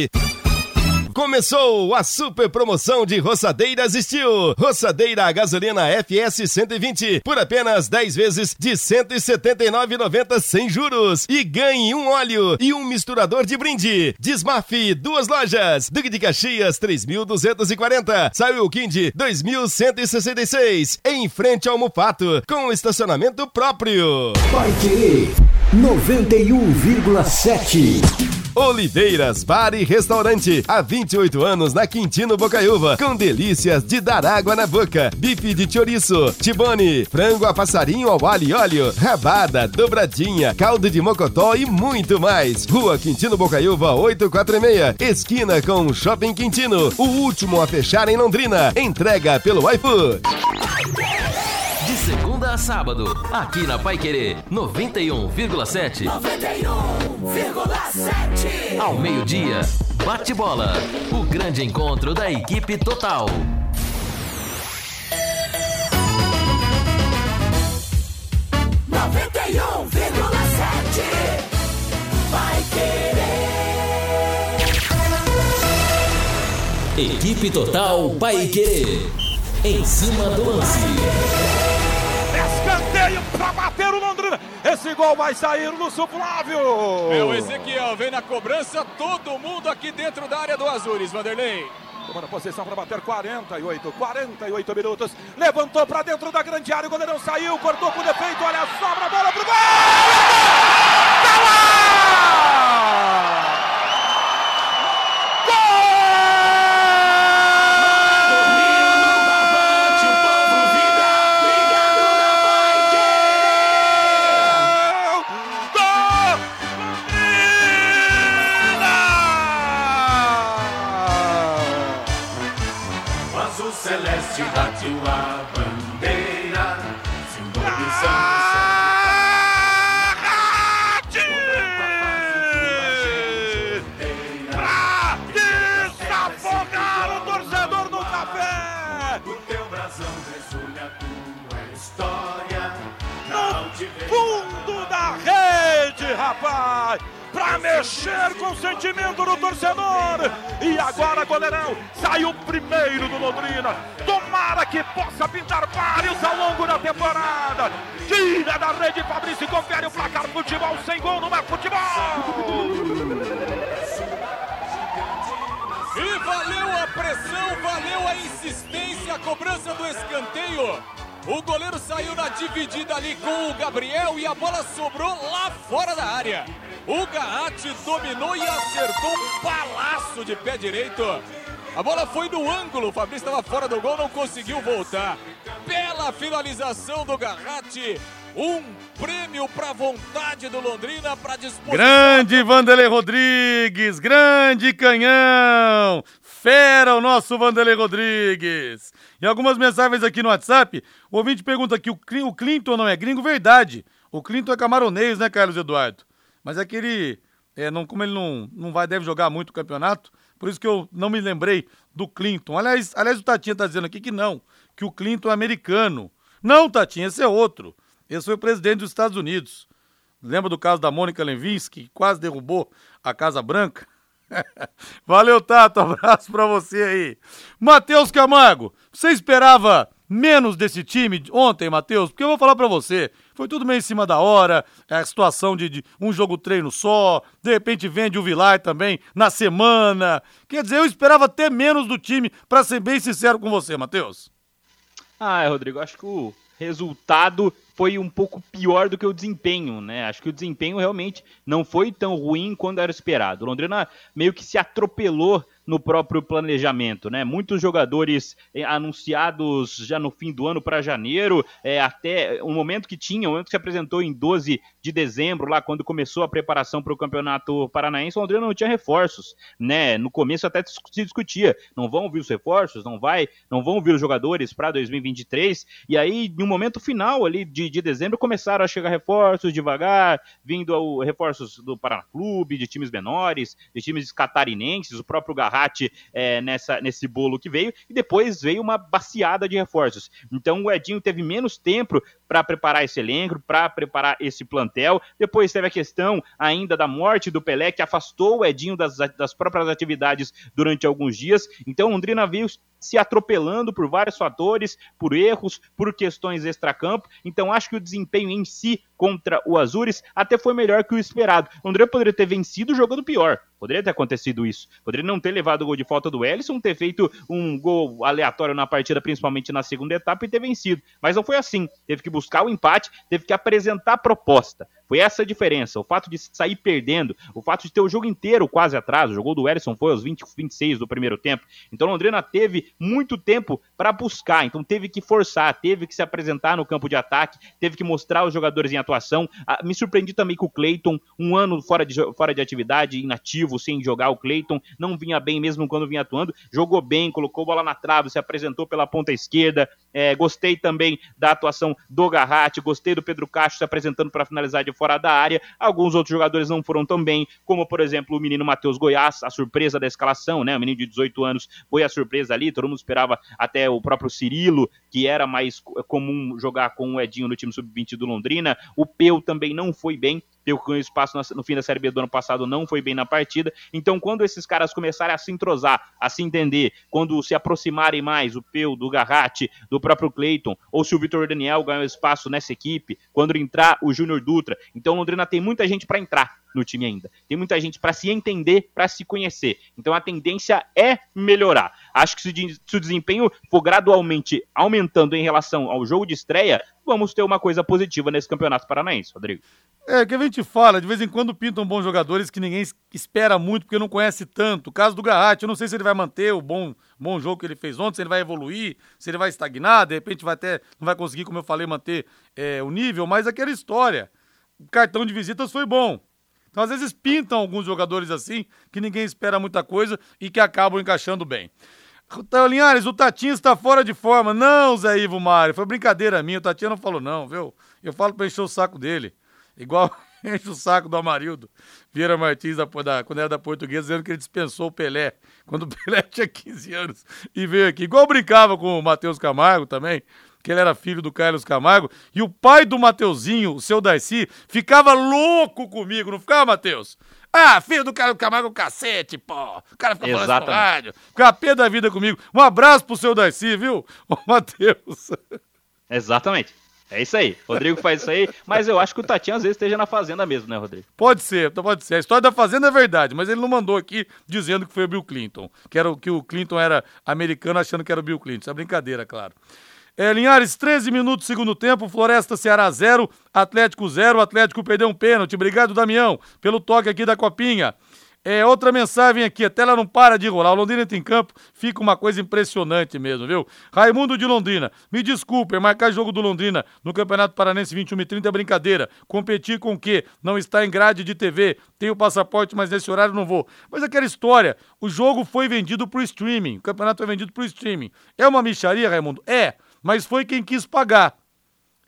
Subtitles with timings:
[1.14, 4.55] Começou a super promoção de roçadeiras Steel.
[4.59, 11.26] Roçadeira a gasolina FS 120 por apenas 10 vezes de 179,90 sem juros.
[11.28, 14.14] E ganhe um óleo e um misturador de brinde.
[14.18, 15.90] Desmafe, duas lojas.
[15.90, 18.31] Duque de Caxias, 3.240.
[18.33, 20.98] Saiu Kind, 2.166.
[21.05, 24.33] Em frente ao Mufato, com estacionamento próprio.
[24.50, 25.28] Vai querer
[25.74, 28.41] 91,7.
[28.55, 30.62] Oliveiras Bar e Restaurante.
[30.69, 32.97] Há 28 anos na Quintino Bocaiúva.
[32.97, 35.11] Com delícias de dar água na boca.
[35.17, 41.01] Bife de chouriço, tibone, frango a passarinho ao alho e óleo, rabada, dobradinha, caldo de
[41.01, 42.67] mocotó e muito mais.
[42.67, 44.97] Rua Quintino Bocaiúva 846.
[44.99, 46.93] Esquina com Shopping Quintino.
[46.99, 48.73] O último a fechar em Londrina.
[48.77, 50.21] Entrega pelo iFood.
[51.87, 56.05] De segunda a sábado, aqui na Pai Querer 91,7.
[56.05, 57.12] 91,7.
[58.83, 59.61] Ao meio-dia,
[60.05, 60.73] bate bola.
[61.12, 63.27] O grande encontro da equipe total.
[68.88, 71.05] Noventa e um vírgula sete.
[72.29, 72.64] Vai
[76.97, 77.14] querer.
[77.14, 79.12] Equipe Total Pai Querer.
[79.64, 80.81] Em cima do lance.
[82.35, 84.40] Escanteio para bater o Londrina.
[84.73, 86.59] Esse gol vai sair no Flávio.
[87.29, 91.71] O Ezequiel, vem na cobrança, todo mundo aqui dentro da área do Azures, Vanderlei.
[92.07, 95.13] Tomando posição para bater 48, 48 minutos.
[95.37, 99.05] Levantou para dentro da grande área, o goleirão saiu, cortou com defeito, olha a sobra,
[99.05, 100.12] a bola pro gol!
[146.53, 147.01] Rapaz!
[147.33, 150.31] Pra mexer com o sentimento do torcedor!
[150.61, 153.75] E agora, goleirão, saiu primeiro do Londrina.
[154.05, 157.73] Tomara que possa pintar vários ao longo da temporada.
[158.07, 160.25] Tira da rede, Fabrício, confere o placar.
[160.25, 161.79] Futebol sem gol não é futebol.
[165.97, 170.83] E valeu a pressão, valeu a insistência, a cobrança do escanteio.
[171.27, 175.95] O goleiro saiu na dividida ali com o Gabriel e a bola sobrou lá fora
[175.95, 176.45] da área.
[176.85, 181.05] O Garratti dominou e acertou um balaço de pé direito.
[181.77, 185.17] A bola foi no ângulo, o Fabrício estava fora do gol, não conseguiu voltar.
[185.65, 188.01] Bela finalização do Garratti.
[188.35, 188.63] Um
[188.99, 191.73] prêmio para a vontade do Londrina para disposição.
[191.73, 196.03] Grande Vanderlei Rodrigues, grande canhão,
[196.42, 198.92] fera o nosso Vanderlei Rodrigues.
[199.20, 202.88] E algumas mensagens aqui no WhatsApp, o ouvinte pergunta aqui, o Cli- o Clinton não
[202.88, 203.22] é gringo?
[203.22, 206.02] Verdade, o Clinton é camaronês, né, Carlos Eduardo?
[206.42, 207.20] Mas é que ele,
[207.55, 210.66] é, não, como ele não, não vai, deve jogar muito o campeonato, por isso que
[210.66, 212.59] eu não me lembrei do Clinton.
[212.59, 214.42] Aliás, aliás o Tatinha tá dizendo aqui que não,
[214.74, 216.11] que o Clinton é americano.
[216.42, 217.72] Não, Tatinha, esse é outro.
[218.11, 219.68] Esse foi o presidente dos Estados Unidos.
[220.20, 222.68] Lembra do caso da Mônica Levinsky, que quase derrubou
[223.02, 223.87] a Casa Branca?
[225.07, 225.81] Valeu, Tato.
[225.81, 227.18] Abraço pra você aí.
[227.59, 232.11] Matheus Camargo, você esperava menos desse time ontem, Matheus?
[232.11, 233.11] Porque eu vou falar pra você.
[233.35, 236.71] Foi tudo meio em cima da hora, é a situação de, de um jogo treino
[236.71, 240.23] só, de repente vende o Vilar também na semana.
[240.47, 244.31] Quer dizer, eu esperava até menos do time, pra ser bem sincero com você, Matheus.
[245.18, 250.05] Ah, Rodrigo, acho que o resultado foi um pouco pior do que o desempenho, né?
[250.05, 253.45] Acho que o desempenho realmente não foi tão ruim quanto era esperado.
[253.45, 257.25] O Londrina meio que se atropelou no próprio planejamento, né?
[257.25, 262.88] Muitos jogadores eh, anunciados já no fim do ano para janeiro, eh, até o momento
[262.88, 266.29] que tinha, o momento que se apresentou em 12 de dezembro, lá quando começou a
[266.29, 269.96] preparação para o Campeonato Paranaense, o Londrina não tinha reforços, né?
[269.96, 273.94] No começo até se discutia, não vão vir os reforços, não vai, não vão vir
[273.94, 278.68] os jogadores para 2023, e aí no momento final ali de, de dezembro começaram a
[278.68, 284.98] chegar reforços devagar, vindo ao, reforços do Paraná Clube, de times menores, de times catarinenses,
[284.98, 289.57] o próprio Garratti é, nessa, nesse bolo que veio, e depois veio uma baciada de
[289.57, 290.11] reforços.
[290.33, 295.03] Então o Edinho teve menos tempo para preparar esse elenco, para preparar esse plantel.
[295.18, 299.35] Depois teve a questão ainda da morte do Pelé, que afastou o Edinho das, das
[299.35, 301.47] próprias atividades durante alguns dias.
[301.66, 302.49] Então o Londrina veio
[302.81, 307.07] se atropelando por vários fatores, por erros, por questões extracampo.
[307.23, 310.99] Então acho que o desempenho em si contra o Azures até foi melhor que o
[310.99, 311.51] esperado.
[311.62, 313.38] O Londrina poderia ter vencido jogando pior.
[313.59, 314.68] Poderia ter acontecido isso.
[314.85, 318.57] Poderia não ter levado o gol de falta do Ellison, ter feito um gol aleatório
[318.57, 320.83] na partida, principalmente na segunda etapa, e ter vencido.
[321.01, 321.68] Mas não foi assim.
[321.87, 324.69] Teve que buscar o empate, teve que apresentar proposta.
[324.92, 325.81] Foi essa a diferença.
[325.81, 329.11] O fato de sair perdendo, o fato de ter o jogo inteiro quase atrás.
[329.11, 331.46] O jogo do Ellison foi aos 20, 26 do primeiro tempo.
[331.72, 334.44] Então Londrina teve muito tempo para buscar.
[334.44, 338.26] Então teve que forçar, teve que se apresentar no campo de ataque, teve que mostrar
[338.26, 339.26] os jogadores em atuação.
[339.46, 343.59] Ah, me surpreendi também com o Cleiton, um ano fora de, fora de atividade, inativo,
[343.59, 344.11] sem jogar.
[344.11, 346.35] O Cleiton não vinha bem mesmo quando vinha atuando.
[346.52, 349.66] Jogou bem, colocou bola na trave, se apresentou pela ponta esquerda.
[349.90, 354.62] É, gostei também da atuação do Garratti, gostei do Pedro Castro se apresentando para finalizar
[354.62, 355.40] de fora da área.
[355.61, 359.31] Alguns outros jogadores não foram tão bem, como por exemplo o menino Matheus Goiás, a
[359.31, 360.57] surpresa da escalação, né?
[360.57, 364.11] O menino de 18 anos foi a surpresa ali, todo mundo esperava até o próprio
[364.11, 368.59] Cirilo, que era mais comum jogar com o Edinho no time sub-20 do Londrina.
[368.77, 372.00] O Peu também não foi bem, Peu com espaço no fim da Série B do
[372.00, 373.52] ano passado não foi bem na partida.
[373.72, 378.37] Então, quando esses caras começarem a se entrosar, a se entender, quando se aproximarem mais,
[378.37, 382.52] o Peu, do Garratti, do próprio Cleiton, ou se o Vitor Daniel ganhou espaço nessa
[382.52, 384.57] equipe, quando entrar o Júnior Dutra.
[384.74, 387.11] Então, Londrina tem muita gente para entrar no time ainda.
[387.29, 389.59] Tem muita gente para se entender, para se conhecer.
[389.77, 391.73] Então, a tendência é melhorar.
[391.95, 397.15] Acho que se o desempenho for gradualmente aumentando em relação ao jogo de estreia, vamos
[397.15, 399.43] ter uma coisa positiva nesse campeonato paranaense, Rodrigo.
[399.87, 402.62] É, que a gente fala, de vez em quando pintam bons jogadores que ninguém
[402.95, 404.69] espera muito porque não conhece tanto.
[404.69, 407.41] O caso do Garratti, eu não sei se ele vai manter o bom, bom jogo
[407.41, 410.35] que ele fez ontem, se ele vai evoluir, se ele vai estagnar, de repente vai
[410.35, 414.11] até, não vai conseguir, como eu falei, manter é, o nível, mas aquela história.
[414.59, 416.01] O cartão de visitas foi bom.
[416.53, 420.79] Então, às vezes, pintam alguns jogadores assim, que ninguém espera muita coisa e que acabam
[420.79, 421.51] encaixando bem.
[422.15, 424.35] Então, Linhares, o Tatinho está fora de forma.
[424.35, 426.38] Não, Zé Ivo Mário, foi brincadeira minha.
[426.38, 427.55] O Tatinho não falou não, viu?
[427.83, 429.15] Eu falo pra encher o saco dele.
[429.57, 429.91] Igual,
[430.23, 431.51] enche o saco do Amarildo
[431.91, 435.15] Vieira Martins, da, da, quando era da Portuguesa, dizendo que ele dispensou o Pelé,
[435.47, 437.85] quando o Pelé tinha 15 anos, e veio aqui.
[437.85, 440.03] Igual brincava com o Matheus Camargo também,
[440.42, 444.28] que ele era filho do Carlos Camargo, e o pai do Mateuzinho, o seu Darcy,
[444.48, 446.98] ficava louco comigo, não ficava, Matheus?
[447.33, 449.35] Ah, filho do Carlos Camargo, cacete, pô.
[449.35, 450.94] O cara fica falando isso no rádio.
[451.57, 452.18] Da vida comigo.
[452.35, 453.87] Um abraço pro seu Darcy, viu?
[454.09, 455.11] Ô, Matheus.
[455.88, 456.55] Exatamente.
[456.92, 457.38] É isso aí.
[457.48, 460.26] Rodrigo faz isso aí, mas eu acho que o Tatinho às vezes esteja na fazenda
[460.26, 460.85] mesmo, né, Rodrigo?
[460.94, 461.94] Pode ser, pode ser.
[461.94, 464.88] A história da fazenda é verdade, mas ele não mandou aqui dizendo que foi o
[464.88, 468.42] Bill Clinton, que, era, que o Clinton era americano achando que era o Bill Clinton.
[468.42, 469.33] Isso é brincadeira, claro.
[469.94, 475.35] É, Linhares, 13 minutos, segundo tempo, Floresta Ceará 0, Atlético 0, Atlético perdeu um pênalti.
[475.35, 477.74] Obrigado, Damião, pelo toque aqui da copinha.
[478.24, 480.52] É, outra mensagem aqui, a tela não para de rolar.
[480.52, 483.46] O Londrina em campo, fica uma coisa impressionante mesmo, viu?
[483.72, 488.28] Raimundo de Londrina, me desculpe, marcar jogo do Londrina no Campeonato Paranense 21 e 30
[488.28, 488.88] é brincadeira.
[489.09, 490.07] Competir com o quê?
[490.22, 491.59] Não está em grade de TV.
[491.78, 493.46] Tenho passaporte, mas nesse horário não vou.
[493.70, 496.59] Mas aquela história, o jogo foi vendido pro streaming.
[496.59, 497.90] O campeonato foi vendido pro streaming.
[498.16, 499.20] É uma micharia, Raimundo?
[499.26, 501.18] É, mas foi quem quis pagar.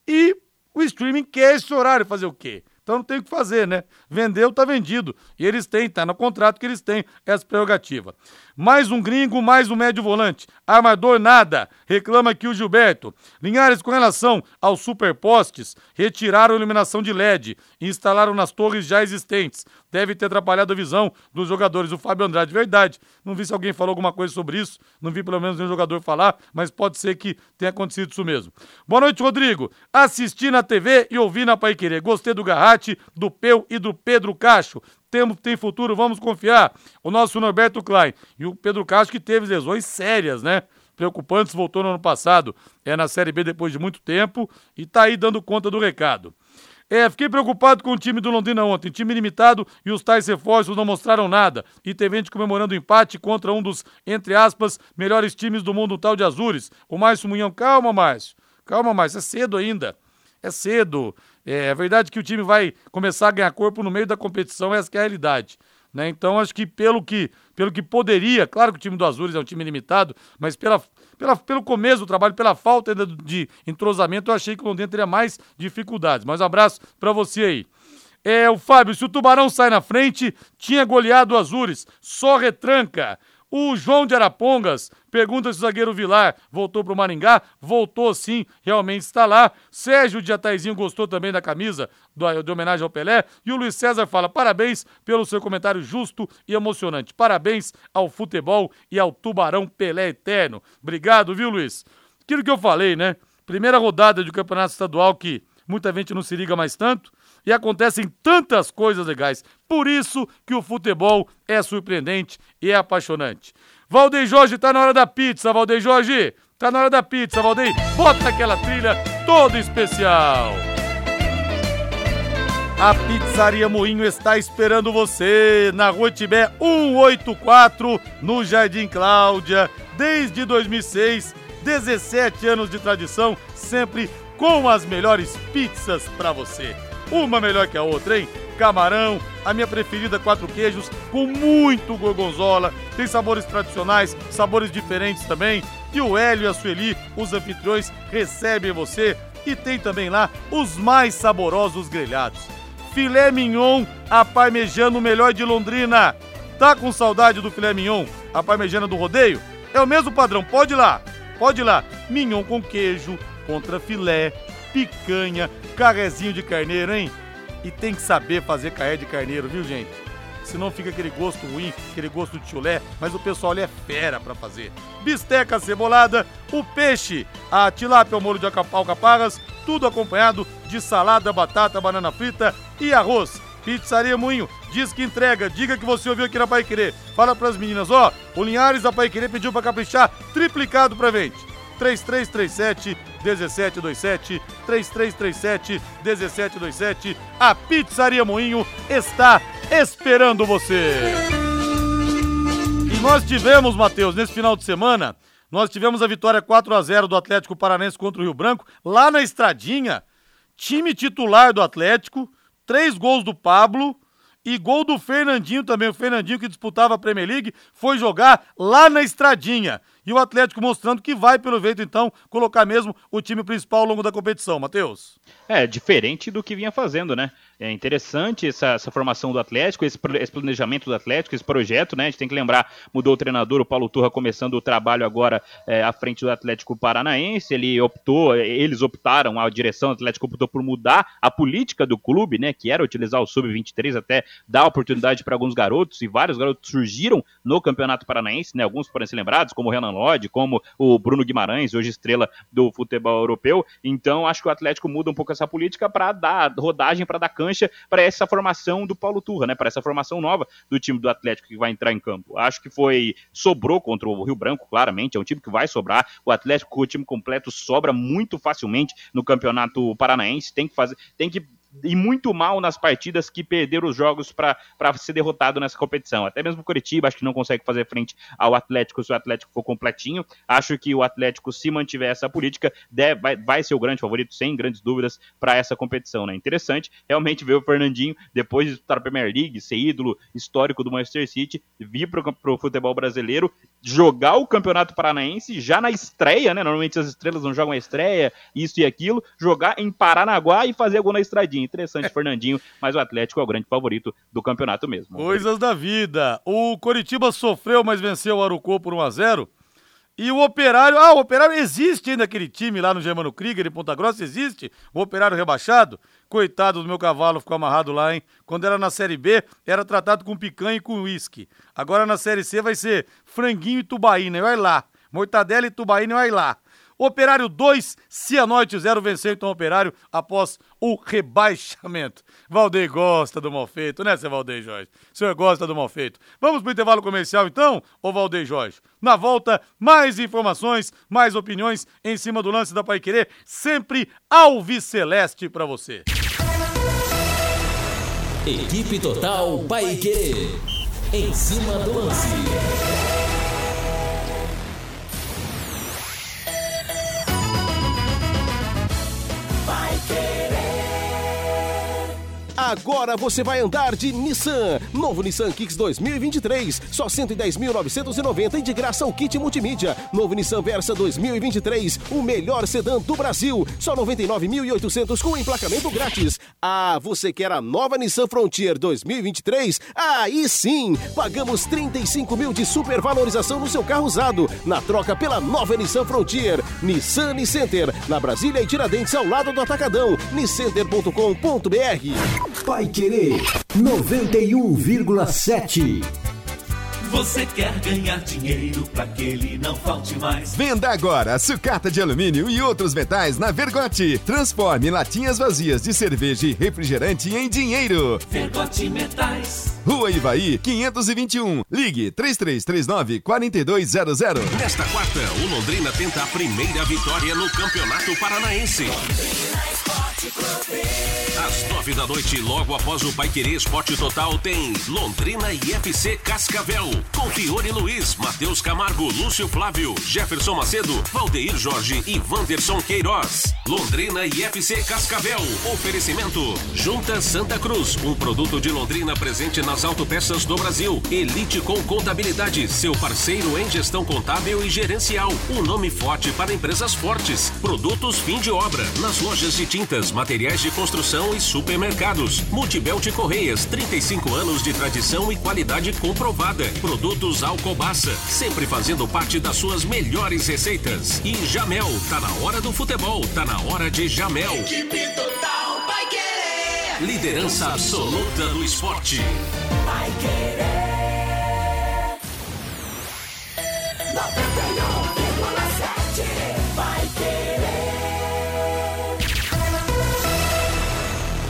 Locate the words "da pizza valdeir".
114.94-115.80, 116.90-117.74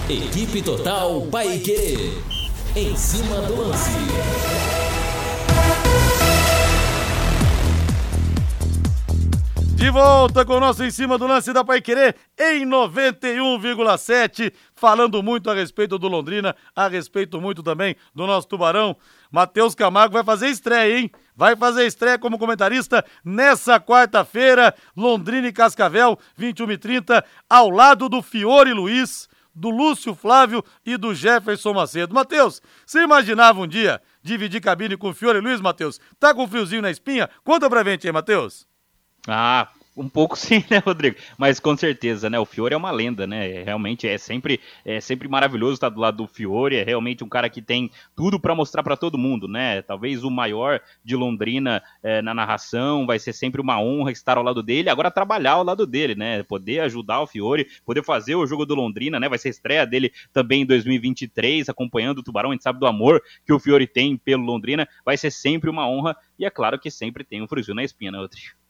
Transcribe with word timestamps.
Equipe 0.07 0.61
Total 0.61 1.23
Paiquerê. 1.31 2.13
Em 2.77 2.95
cima 2.95 3.41
do 3.41 3.57
lance. 3.57 3.89
De 9.77 9.91
volta 9.91 10.45
com 10.45 10.57
o 10.57 10.61
nosso 10.61 10.85
Em 10.85 10.91
Cima 10.91 11.17
do 11.17 11.27
Lance 11.27 11.55
da 11.55 11.65
Pai 11.65 11.81
Querer 11.81 12.17
em 12.39 12.67
91,7. 12.67 14.53
Falando 14.75 15.23
muito 15.23 15.51
a 15.51 15.55
respeito 15.55 15.99
do 15.99 16.07
Londrina, 16.07 16.55
a 16.77 16.87
respeito 16.87 17.41
muito 17.41 17.63
também 17.63 17.97
do 18.15 18.27
nosso 18.27 18.47
Tubarão. 18.47 18.95
Matheus 19.31 19.75
Camargo 19.75 20.13
vai 20.13 20.25
fazer 20.25 20.49
estreia, 20.49 20.99
hein? 20.99 21.11
Vai 21.35 21.57
fazer 21.57 21.87
estreia 21.87 22.19
como 22.19 22.39
comentarista 22.39 23.03
nessa 23.25 23.81
quarta-feira. 23.81 24.75
Londrina 24.95 25.49
e 25.49 25.53
Cascavel, 25.53 26.19
21 26.37 26.73
e 26.73 26.77
30, 26.77 27.25
ao 27.49 27.71
lado 27.71 28.07
do 28.11 28.21
Fiore 28.21 28.75
Luiz, 28.75 29.29
do 29.55 29.71
Lúcio 29.71 30.15
Flávio 30.15 30.65
e 30.85 30.97
do 30.97 31.15
Jefferson 31.15 31.73
Macedo. 31.73 32.15
Matheus, 32.15 32.61
você 32.85 33.03
imaginava 33.03 33.61
um 33.61 33.67
dia 33.67 34.01
dividir 34.23 34.61
cabine 34.61 34.97
com 34.97 35.11
o 35.11 35.15
Fiore 35.15 35.41
Luiz, 35.41 35.61
Matheus? 35.61 36.01
Tá 36.19 36.35
com 36.35 36.45
um 36.45 36.49
friozinho 36.49 36.83
na 36.83 36.91
espinha? 36.91 37.29
Conta 37.45 37.69
pra 37.69 37.85
gente 37.85 38.07
aí, 38.07 38.13
Matheus. 38.13 38.67
Ah, 39.29 39.69
Um 39.97 40.09
pouco 40.09 40.37
sim, 40.39 40.65
né, 40.69 40.79
Rodrigo? 40.79 41.17
Mas 41.39 41.61
com 41.61 41.77
certeza, 41.77 42.29
né? 42.29 42.39
O 42.39 42.45
Fiore 42.45 42.75
é 42.75 42.77
uma 42.77 42.91
lenda, 42.91 43.27
né? 43.27 43.63
Realmente 43.63 44.09
é 44.09 44.19
sempre, 44.19 44.61
é 44.85 45.01
sempre 45.01 45.29
maravilhoso 45.29 45.75
estar 45.75 45.89
do 45.89 46.01
lado 46.01 46.17
do 46.17 46.27
Fiore. 46.27 46.77
É 46.77 46.83
realmente 46.83 47.23
um 47.23 47.29
cara 47.29 47.49
que 47.49 47.63
tem 47.63 47.91
tudo 48.17 48.41
para 48.41 48.55
mostrar 48.55 48.83
para 48.83 48.97
todo 48.97 49.17
mundo, 49.17 49.47
né? 49.47 49.83
Talvez 49.83 50.25
o 50.25 50.31
maior 50.31 50.81
de 51.05 51.15
Londrina 51.15 51.83
é, 52.03 52.21
na 52.21 52.35
narração. 52.35 53.07
Vai 53.07 53.21
ser 53.21 53.33
sempre 53.33 53.61
uma 53.61 53.81
honra 53.81 54.11
estar 54.11 54.37
ao 54.37 54.43
lado 54.43 54.63
dele. 54.63 54.91
Agora 54.91 55.11
trabalhar 55.11 55.53
ao 55.53 55.65
lado 55.65 55.87
dele, 55.87 56.17
né? 56.17 56.43
Poder 56.43 56.81
ajudar 56.81 57.21
o 57.21 57.27
Fiore, 57.27 57.69
poder 57.85 58.03
fazer 58.03 58.35
o 58.35 58.47
jogo 58.47 58.67
do 58.67 58.75
Londrina, 58.75 59.21
né? 59.21 59.29
Vai 59.29 59.39
ser 59.39 59.51
estreia 59.51 59.87
dele 59.87 60.13
também 60.33 60.63
em 60.63 60.67
2023, 60.67 61.69
acompanhando 61.69 62.19
o 62.19 62.23
Tubarão. 62.23 62.51
A 62.51 62.55
gente 62.55 62.65
sabe 62.65 62.81
do 62.81 62.87
amor 62.87 63.23
que 63.47 63.53
o 63.53 63.61
Fiore 63.61 63.87
tem 63.87 64.17
pelo 64.17 64.45
Londrina. 64.45 64.89
Vai 65.05 65.17
ser 65.17 65.31
sempre 65.31 65.71
uma 65.71 65.89
honra. 65.89 66.17
E 66.37 66.45
é 66.45 66.51
claro 66.51 66.81
que 66.81 66.91
sempre 66.91 67.23
tem 67.23 67.41
um 67.41 67.47
friozinho 67.47 67.77
na 67.77 67.85
espinha, 67.85 68.11
né, 68.11 68.19
Rodrigo? 68.19 68.64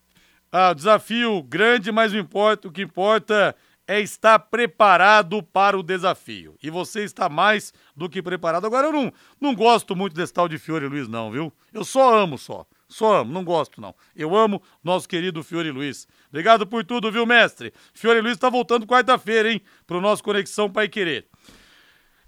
Ah, 0.57 0.73
desafio 0.73 1.43
grande, 1.43 1.91
mas 1.91 2.13
o, 2.13 2.17
importa, 2.17 2.69
o 2.69 2.71
que 2.71 2.83
importa 2.83 3.57
é 3.89 4.01
estar 4.01 4.39
preparado 4.39 5.43
para 5.43 5.77
o 5.77 5.83
desafio. 5.83 6.57
E 6.63 6.71
você 6.71 7.03
está 7.03 7.29
mais 7.29 7.75
do 7.97 8.09
que 8.09 8.23
preparado. 8.23 8.65
Agora, 8.65 8.87
eu 8.87 8.93
não, 8.93 9.13
não 9.41 9.53
gosto 9.53 9.97
muito 9.97 10.15
desse 10.15 10.33
tal 10.33 10.49
de 10.49 10.57
Fiore 10.57 10.87
Luiz, 10.87 11.09
não, 11.09 11.29
viu? 11.29 11.53
Eu 11.73 11.85
só 11.85 12.17
amo, 12.17 12.39
só. 12.39 12.65
Só 12.89 13.23
amo, 13.23 13.33
não 13.33 13.43
gosto, 13.43 13.81
não. 13.81 13.97
Eu 14.15 14.37
amo 14.37 14.63
nosso 14.85 15.09
querido 15.09 15.43
Fiore 15.43 15.73
Luiz. 15.73 16.07
Obrigado 16.29 16.65
por 16.69 16.85
tudo, 16.85 17.11
viu, 17.11 17.27
mestre? 17.27 17.75
Fiore 17.93 18.21
Luiz 18.21 18.35
está 18.35 18.49
voltando 18.49 18.87
quarta-feira, 18.87 19.51
hein? 19.51 19.61
Pro 19.85 20.01
nosso 20.01 20.23
Conexão 20.23 20.71
Pai 20.71 20.87
Querer. 20.87 21.27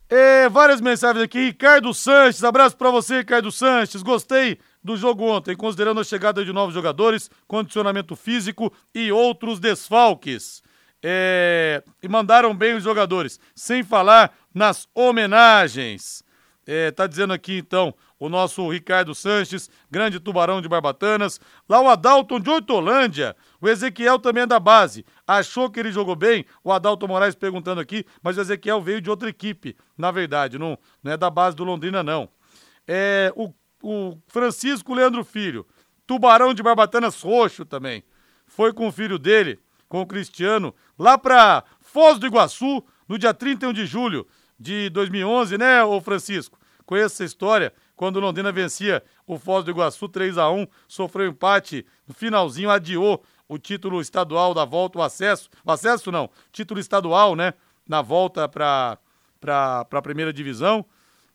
É, 0.09 0.49
várias 0.49 0.81
mensagens 0.81 1.23
aqui. 1.23 1.39
Ricardo 1.47 1.95
Sanches, 1.95 2.43
abraço 2.43 2.77
para 2.77 2.91
você, 2.91 3.19
Ricardo 3.19 3.53
Sanches. 3.53 4.03
Gostei 4.03 4.59
do 4.87 4.97
jogo 4.97 5.25
ontem, 5.25 5.57
considerando 5.57 6.01
a 6.01 6.05
chegada 6.05 6.45
de 6.45 6.53
novos 6.53 6.73
jogadores, 6.73 7.29
condicionamento 7.47 8.15
físico 8.15 8.73
e 8.95 9.11
outros 9.11 9.59
desfalques. 9.59 10.63
É, 11.03 11.83
e 12.03 12.09
mandaram 12.09 12.55
bem 12.55 12.75
os 12.75 12.85
jogadores, 12.85 13.39
sem 13.55 13.83
falar 13.83 14.33
nas 14.55 14.89
homenagens. 14.95 16.25
É, 16.65 16.91
tá 16.91 17.07
dizendo 17.07 17.33
aqui 17.33 17.59
então 17.59 17.95
o 18.19 18.29
nosso 18.29 18.69
Ricardo 18.71 19.15
Sanches, 19.15 19.69
grande 19.91 20.19
tubarão 20.19 20.63
de 20.63 20.69
Barbatanas. 20.69 21.41
Lá 21.69 21.81
o 21.81 21.89
Adalton 21.89 22.41
de 22.41 22.49
Hortolândia, 22.49 23.37
o 23.61 23.69
Ezequiel 23.69 24.19
também 24.19 24.45
é 24.45 24.47
da 24.47 24.59
base. 24.59 25.05
Achou 25.27 25.69
que 25.69 25.81
ele 25.81 25.93
jogou 25.93 26.17
bem? 26.17 26.47
O 26.65 26.73
Adalton 26.73 27.09
Moraes 27.09 27.35
perguntando 27.35 27.81
aqui, 27.81 28.07
mas 28.23 28.39
o 28.39 28.41
Ezequiel 28.41 28.81
veio 28.81 29.01
de 29.01 29.11
outra 29.11 29.29
equipe, 29.29 29.77
na 29.99 30.11
verdade, 30.11 30.59
não, 30.59 30.79
não 31.03 31.13
é 31.13 31.17
da 31.17 31.29
base 31.29 31.57
do 31.57 31.65
Londrina, 31.65 32.03
não. 32.03 32.29
É, 32.87 33.33
o 33.37 33.53
o 33.87 34.19
Francisco 34.27 34.93
Leandro 34.93 35.25
Filho, 35.25 35.67
tubarão 36.07 36.53
de 36.53 36.63
Barbatanas 36.63 37.23
roxo 37.23 37.65
também. 37.65 38.03
Foi 38.47 38.73
com 38.73 38.89
o 38.89 38.93
filho 38.93 39.19
dele, 39.19 39.59
com 39.89 40.01
o 40.01 40.07
Cristiano, 40.07 40.75
lá 40.99 41.17
para 41.17 41.63
Foz 41.81 42.19
do 42.19 42.27
Iguaçu, 42.27 42.85
no 43.09 43.17
dia 43.17 43.33
31 43.33 43.73
de 43.73 43.87
julho 43.87 44.27
de 44.59 44.91
2011, 44.91 45.57
né, 45.57 45.85
ô 45.85 46.01
Francisco? 46.01 46.59
Conheço 46.85 47.15
essa 47.15 47.25
história, 47.25 47.73
quando 47.95 48.17
o 48.17 48.21
Londrina 48.21 48.51
vencia 48.51 49.03
o 49.27 49.39
Foz 49.39 49.65
do 49.65 49.71
Iguaçu 49.71 50.09
3 50.09 50.37
a 50.39 50.51
1 50.51 50.67
sofreu 50.89 51.29
empate, 51.29 51.87
no 52.07 52.15
finalzinho 52.15 52.71
adiou 52.71 53.23
o 53.49 53.59
título 53.59 54.01
estadual 54.01 54.53
da 54.53 54.65
volta, 54.65 54.99
o 54.99 55.03
acesso, 55.03 55.49
o 55.65 55.71
acesso 55.71 56.11
não, 56.11 56.29
título 56.51 56.81
estadual, 56.81 57.37
né, 57.37 57.55
na 57.89 58.03
volta 58.03 58.49
para 58.49 58.99
a 59.93 60.03
primeira 60.03 60.33
divisão 60.33 60.85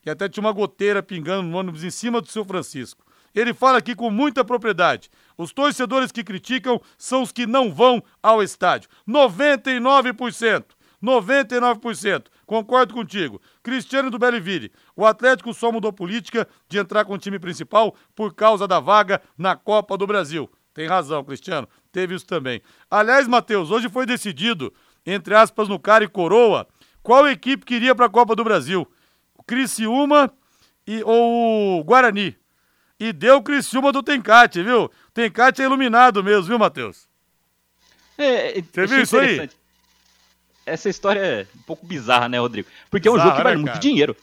que 0.01 0.09
até 0.09 0.27
tinha 0.27 0.43
uma 0.43 0.51
goteira 0.51 1.03
pingando 1.03 1.43
no 1.43 1.57
ônibus 1.57 1.83
em 1.83 1.89
cima 1.89 2.21
do 2.21 2.27
seu 2.27 2.43
Francisco. 2.43 3.05
Ele 3.33 3.53
fala 3.53 3.77
aqui 3.77 3.95
com 3.95 4.09
muita 4.09 4.43
propriedade. 4.43 5.09
Os 5.37 5.53
torcedores 5.53 6.11
que 6.11 6.23
criticam 6.23 6.81
são 6.97 7.21
os 7.21 7.31
que 7.31 7.47
não 7.47 7.73
vão 7.73 8.03
ao 8.21 8.43
estádio. 8.43 8.89
99%. 9.07 10.65
99%. 11.01 12.25
Concordo 12.45 12.93
contigo. 12.93 13.41
Cristiano 13.63 14.09
do 14.09 14.19
Belleville. 14.19 14.71
O 14.95 15.05
Atlético 15.05 15.53
só 15.53 15.71
mudou 15.71 15.93
política 15.93 16.47
de 16.67 16.77
entrar 16.77 17.05
com 17.05 17.13
o 17.13 17.17
time 17.17 17.39
principal 17.39 17.95
por 18.13 18.35
causa 18.35 18.67
da 18.67 18.79
vaga 18.79 19.21
na 19.37 19.55
Copa 19.55 19.97
do 19.97 20.05
Brasil. 20.05 20.49
Tem 20.73 20.87
razão, 20.87 21.23
Cristiano. 21.23 21.67
Teve 21.91 22.15
isso 22.15 22.25
também. 22.25 22.61
Aliás, 22.89 23.27
Matheus, 23.27 23.71
hoje 23.71 23.89
foi 23.89 24.05
decidido, 24.05 24.73
entre 25.05 25.33
aspas, 25.33 25.67
no 25.67 25.79
cara 25.79 26.03
e 26.03 26.07
coroa, 26.07 26.67
qual 27.01 27.27
equipe 27.27 27.65
queria 27.65 27.95
para 27.95 28.05
a 28.05 28.09
Copa 28.09 28.35
do 28.35 28.43
Brasil. 28.43 28.87
Criciúma 29.51 30.31
e, 30.87 31.03
ou 31.03 31.81
o 31.81 31.83
Guarani. 31.83 32.37
E 32.97 33.11
deu 33.11 33.41
Criciúma 33.41 33.91
do 33.91 34.01
Tencate, 34.01 34.63
viu? 34.63 34.89
Tencate 35.13 35.61
é 35.61 35.65
iluminado 35.65 36.23
mesmo, 36.23 36.43
viu, 36.43 36.57
Matheus? 36.57 37.05
É, 38.17 38.59
é 38.59 38.61
Você 38.61 38.87
viu 38.87 39.01
isso 39.01 39.17
aí? 39.17 39.49
Essa 40.65 40.87
história 40.87 41.19
é 41.19 41.47
um 41.53 41.63
pouco 41.63 41.85
bizarra, 41.85 42.29
né, 42.29 42.39
Rodrigo? 42.39 42.69
Porque 42.89 43.09
é 43.09 43.11
um 43.11 43.19
jogo 43.19 43.35
que 43.35 43.43
vale 43.43 43.57
né, 43.57 43.61
muito 43.61 43.79
dinheiro. 43.79 44.15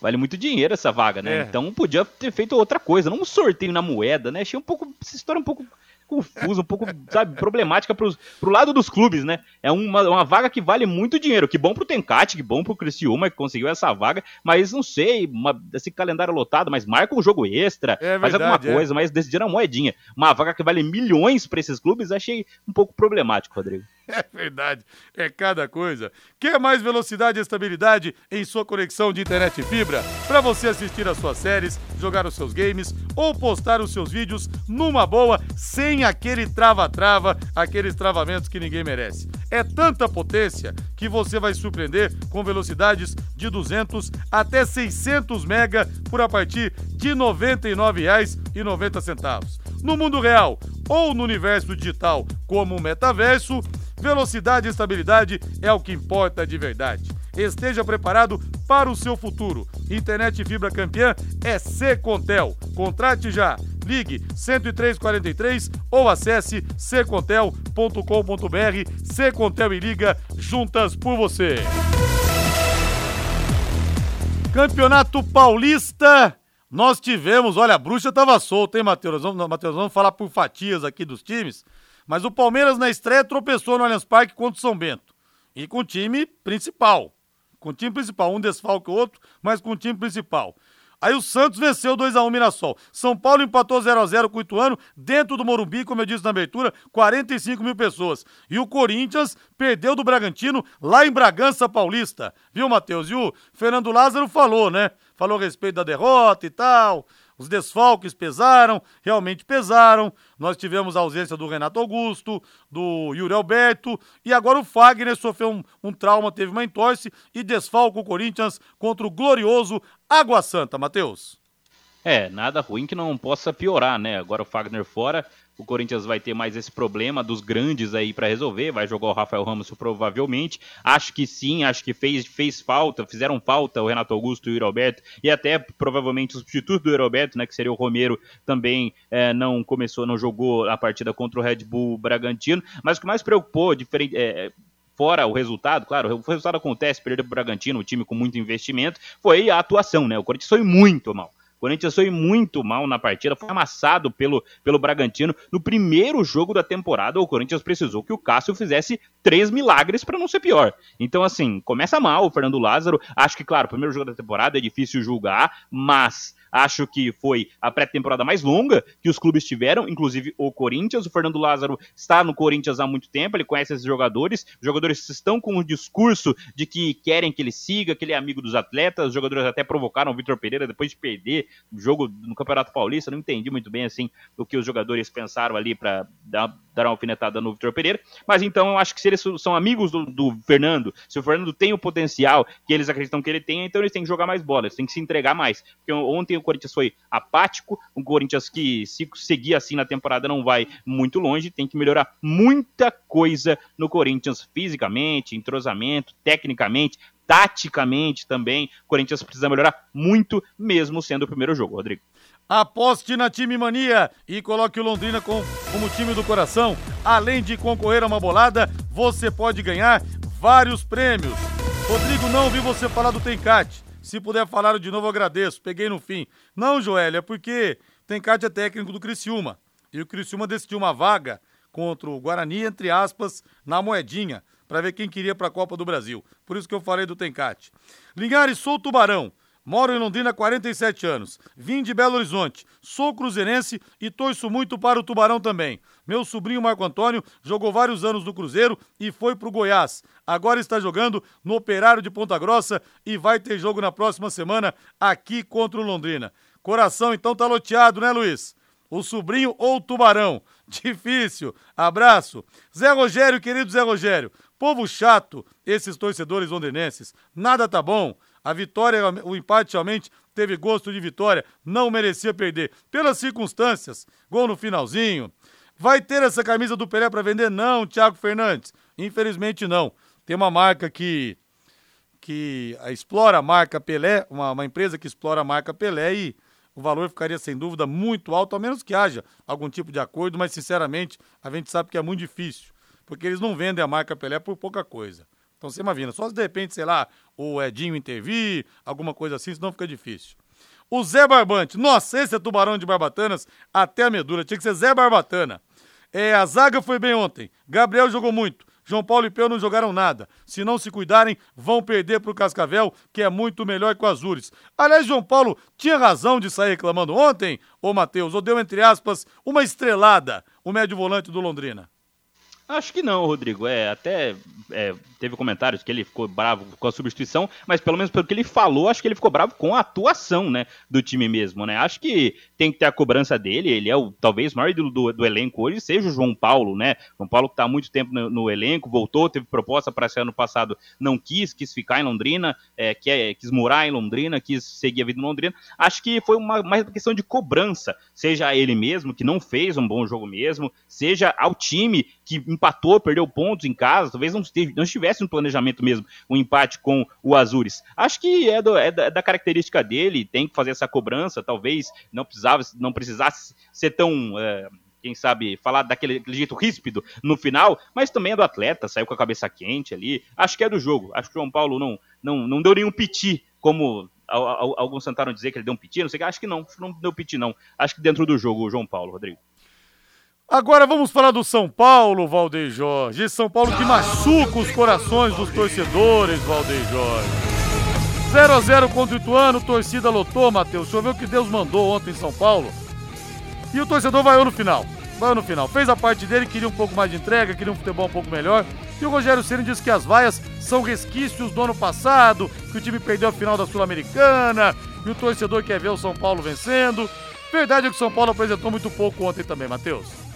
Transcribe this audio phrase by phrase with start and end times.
[0.00, 1.38] Vale muito dinheiro essa vaga, né?
[1.38, 1.42] É.
[1.42, 4.42] Então podia ter feito outra coisa, não um sorteio na moeda, né?
[4.42, 4.94] Achei um pouco.
[5.02, 5.66] Essa história um pouco
[6.08, 9.40] confusa, um pouco, sabe, problemática pro, pro lado dos clubes, né?
[9.62, 11.46] É uma, uma vaga que vale muito dinheiro.
[11.46, 15.26] Que bom pro Tencate, que bom pro Criciúma, que conseguiu essa vaga, mas não sei,
[15.26, 18.72] uma, esse calendário lotado, mas marca um jogo extra, é faz alguma é.
[18.74, 18.94] coisa, é.
[18.94, 19.94] mas decidiram a moedinha.
[20.16, 23.84] Uma vaga que vale milhões para esses clubes, achei um pouco problemático, Rodrigo.
[24.18, 24.84] É verdade,
[25.14, 26.10] é cada coisa.
[26.40, 30.02] Quer mais velocidade e estabilidade em sua conexão de internet e fibra?
[30.26, 34.48] Para você assistir às suas séries, jogar os seus games ou postar os seus vídeos
[34.66, 39.28] numa boa, sem aquele trava-trava, aqueles travamentos que ninguém merece.
[39.50, 46.20] É tanta potência que você vai surpreender com velocidades de 200 até 600 mega por
[46.20, 49.58] a partir de R$ 99,90.
[49.82, 53.60] No mundo real ou no universo digital como o metaverso,
[54.00, 57.10] Velocidade e estabilidade é o que importa de verdade.
[57.36, 59.66] Esteja preparado para o seu futuro.
[59.90, 62.56] Internet fibra campeã é Secontel.
[62.74, 63.56] Contrate já.
[63.86, 67.72] Ligue 10343 ou acesse secontel.com.br.
[69.04, 71.56] Secontel e liga juntas por você.
[74.52, 76.36] Campeonato Paulista.
[76.70, 79.22] Nós tivemos, olha, a bruxa estava solta, hein, Matheus?
[79.22, 81.64] Vamos, Matheus, vamos falar por fatias aqui dos times.
[82.08, 85.14] Mas o Palmeiras na estreia tropeçou no Allianz Parque contra o São Bento.
[85.54, 87.14] E com o time principal.
[87.60, 88.34] Com o time principal.
[88.34, 90.56] Um desfalque o outro, mas com o time principal.
[91.00, 92.76] Aí o Santos venceu 2x1 Mirassol.
[92.90, 96.72] São Paulo empatou 0x0 com o Ituano, dentro do Morumbi, como eu disse na abertura,
[96.90, 98.24] 45 mil pessoas.
[98.50, 102.34] E o Corinthians perdeu do Bragantino lá em Bragança Paulista.
[102.52, 103.10] Viu, Matheus?
[103.10, 104.90] E o Fernando Lázaro falou, né?
[105.14, 107.06] Falou a respeito da derrota e tal.
[107.38, 110.12] Os desfalques pesaram, realmente pesaram.
[110.36, 115.52] Nós tivemos a ausência do Renato Augusto, do Yuri Alberto e agora o Fagner sofreu
[115.52, 119.80] um, um trauma, teve uma entorse e desfalca o Corinthians contra o glorioso
[120.10, 121.38] Água Santa, Matheus.
[122.04, 124.18] É, nada ruim que não possa piorar, né?
[124.18, 125.26] Agora o Fagner fora,
[125.58, 129.12] o Corinthians vai ter mais esse problema dos grandes aí para resolver, vai jogar o
[129.12, 130.60] Rafael Ramos provavelmente.
[130.84, 134.54] Acho que sim, acho que fez, fez falta, fizeram falta o Renato Augusto e o
[134.54, 138.18] Yuri Alberto, e até provavelmente o substituto do Yuri Alberto, né, que seria o Romero,
[138.46, 143.00] também é, não começou, não jogou a partida contra o Red Bull Bragantino, mas o
[143.00, 144.52] que mais preocupou, diferente, é,
[144.94, 148.38] fora o resultado, claro, o resultado acontece, perder para o Bragantino, um time com muito
[148.38, 150.18] investimento, foi a atuação, né?
[150.18, 151.32] O Corinthians foi muito mal.
[151.58, 155.34] O Corinthians foi muito mal na partida, foi amassado pelo, pelo Bragantino.
[155.52, 160.18] No primeiro jogo da temporada, o Corinthians precisou que o Cássio fizesse três milagres para
[160.18, 160.72] não ser pior.
[161.00, 163.00] Então, assim, começa mal o Fernando Lázaro.
[163.16, 167.48] Acho que, claro, o primeiro jogo da temporada é difícil julgar, mas Acho que foi
[167.60, 171.06] a pré-temporada mais longa que os clubes tiveram, inclusive o Corinthians.
[171.06, 174.44] O Fernando Lázaro está no Corinthians há muito tempo, ele conhece esses jogadores.
[174.60, 178.16] Os jogadores estão com o discurso de que querem que ele siga, que ele é
[178.16, 179.08] amigo dos atletas.
[179.08, 183.10] Os jogadores até provocaram o Vitor Pereira depois de perder o jogo no Campeonato Paulista.
[183.10, 186.92] Não entendi muito bem assim o que os jogadores pensaram ali para dar, dar uma
[186.92, 188.00] alfinetada no Vitor Pereira.
[188.26, 191.52] Mas então eu acho que se eles são amigos do, do Fernando, se o Fernando
[191.52, 194.42] tem o potencial que eles acreditam que ele tem, então eles têm que jogar mais
[194.42, 195.62] bola, eles têm que se entregar mais.
[195.78, 200.44] Porque ontem o Corinthians foi apático, o Corinthians que se seguir assim na temporada não
[200.44, 208.70] vai muito longe, tem que melhorar muita coisa no Corinthians fisicamente, entrosamento, tecnicamente, taticamente também.
[208.84, 212.02] O Corinthians precisa melhorar muito, mesmo sendo o primeiro jogo, Rodrigo.
[212.48, 216.74] Aposte na Time Mania e coloque o Londrina com, como time do coração.
[217.04, 220.02] Além de concorrer a uma bolada, você pode ganhar
[220.40, 221.34] vários prêmios.
[221.86, 223.84] Rodrigo, não ouvi você falar do Tencate.
[224.00, 225.60] Se puder falar de novo, agradeço.
[225.60, 226.26] Peguei no fim.
[226.56, 229.58] Não, Joel, é porque Tencate é técnico do Criciúma.
[229.92, 234.92] E o Criciúma decidiu uma vaga contra o Guarani, entre aspas, na moedinha, para ver
[234.92, 236.24] quem queria para a Copa do Brasil.
[236.46, 237.70] Por isso que eu falei do Tencate.
[238.16, 239.30] Linhares, sou tubarão.
[239.68, 241.38] Moro em Londrina há 47 anos.
[241.54, 242.64] Vim de Belo Horizonte.
[242.80, 245.78] Sou cruzeirense e torço muito para o Tubarão também.
[246.06, 250.02] Meu sobrinho Marco Antônio jogou vários anos no Cruzeiro e foi pro Goiás.
[250.26, 254.72] Agora está jogando no Operário de Ponta Grossa e vai ter jogo na próxima semana
[254.98, 256.32] aqui contra o Londrina.
[256.62, 258.56] Coração então tá loteado, né, Luiz?
[258.90, 260.40] O sobrinho ou o tubarão?
[260.66, 261.54] Difícil.
[261.76, 262.42] Abraço.
[262.74, 264.32] Zé Rogério, querido Zé Rogério.
[264.58, 267.14] Povo chato, esses torcedores londrinenses.
[267.36, 268.16] Nada tá bom.
[268.42, 272.70] A vitória, o empate realmente teve gosto de vitória, não merecia perder.
[272.90, 275.32] Pelas circunstâncias, gol no finalzinho.
[275.76, 277.50] Vai ter essa camisa do Pelé para vender?
[277.50, 278.72] Não, Thiago Fernandes.
[278.96, 279.92] Infelizmente não.
[280.26, 281.36] Tem uma marca que
[282.20, 286.36] que explora a marca Pelé, uma, uma empresa que explora a marca Pelé e
[286.74, 290.38] o valor ficaria sem dúvida muito alto, a menos que haja algum tipo de acordo,
[290.38, 292.72] mas sinceramente a gente sabe que é muito difícil,
[293.06, 295.26] porque eles não vendem a marca Pelé por pouca coisa.
[295.58, 297.06] Então você imagina, só se de repente, sei lá,
[297.36, 300.36] o Edinho intervir, alguma coisa assim, senão fica difícil.
[300.88, 304.72] O Zé Barbante, nossa, esse é tubarão de Barbatanas até a medula, tinha que ser
[304.72, 305.60] Zé Barbatana.
[306.12, 309.92] É, a zaga foi bem ontem, Gabriel jogou muito, João Paulo e Peu não jogaram
[309.92, 310.26] nada.
[310.46, 314.08] Se não se cuidarem, vão perder para o Cascavel, que é muito melhor que o
[314.08, 314.50] Azures.
[314.78, 319.26] Aliás, João Paulo tinha razão de sair reclamando ontem, ô Matheus, ou deu, entre aspas,
[319.44, 321.90] uma estrelada, o médio volante do Londrina.
[322.68, 323.66] Acho que não, Rodrigo.
[323.66, 324.36] É, até
[324.70, 328.34] é, teve comentários que ele ficou bravo com a substituição, mas pelo menos pelo que
[328.34, 331.76] ele falou, acho que ele ficou bravo com a atuação, né, do time mesmo, né?
[331.76, 335.12] Acho que tem que ter a cobrança dele, ele é o talvez maior do, do,
[335.12, 336.96] do elenco hoje, seja o João Paulo, né?
[337.16, 340.20] João Paulo que está há muito tempo no, no, elenco, voltou, teve proposta para esse
[340.20, 344.62] ano passado, não quis, quis ficar em Londrina, é, quer, quis morar em Londrina, quis
[344.62, 345.54] seguir a vida em Londrina.
[345.78, 349.76] Acho que foi uma, mais uma questão de cobrança, seja ele mesmo, que não fez
[349.76, 354.42] um bom jogo mesmo, seja ao time que empatou, perdeu pontos em casa, talvez não,
[354.76, 357.82] não estivesse no planejamento mesmo um empate com o Azures.
[357.96, 361.42] Acho que é, do, é, da, é, da, característica dele, tem que fazer essa cobrança,
[361.42, 364.38] talvez não precisava, não precisasse ser tão.
[364.38, 364.68] É,
[365.00, 369.06] quem sabe, falar daquele, daquele, jeito ríspido no final, mas também é do atleta, saiu
[369.06, 370.22] com a cabeça quente ali.
[370.36, 371.12] Acho que é do jogo.
[371.14, 375.50] Acho que o João Paulo não, não, não deu nenhum piti, como alguns tentaram dizer
[375.50, 377.38] que ele deu um piti, não sei, acho que não, acho que não deu piti
[377.38, 377.54] não.
[377.78, 379.38] Acho que dentro do jogo, o João Paulo, Rodrigo.
[380.50, 383.28] Agora vamos falar do São Paulo, Valdeir Jorge.
[383.28, 387.28] São Paulo que machuca os corações dos torcedores, Valdeir Jorge.
[388.32, 390.84] 0 a 0 contra o Ituano, torcida lotou, Matheus.
[390.84, 392.72] Deixa eu ver o que Deus mandou ontem em São Paulo.
[393.74, 394.86] E o torcedor vaiou no final.
[395.18, 395.68] Vaiou no final.
[395.68, 398.30] Fez a parte dele, queria um pouco mais de entrega, queria um futebol um pouco
[398.30, 398.64] melhor.
[399.02, 402.80] E o Rogério Ceni disse que as vaias são resquícios do ano passado, que o
[402.80, 404.74] time perdeu a final da Sul-Americana,
[405.04, 407.06] e o torcedor quer ver o São Paulo vencendo.
[407.52, 410.27] Verdade é que o São Paulo apresentou muito pouco ontem também, Matheus.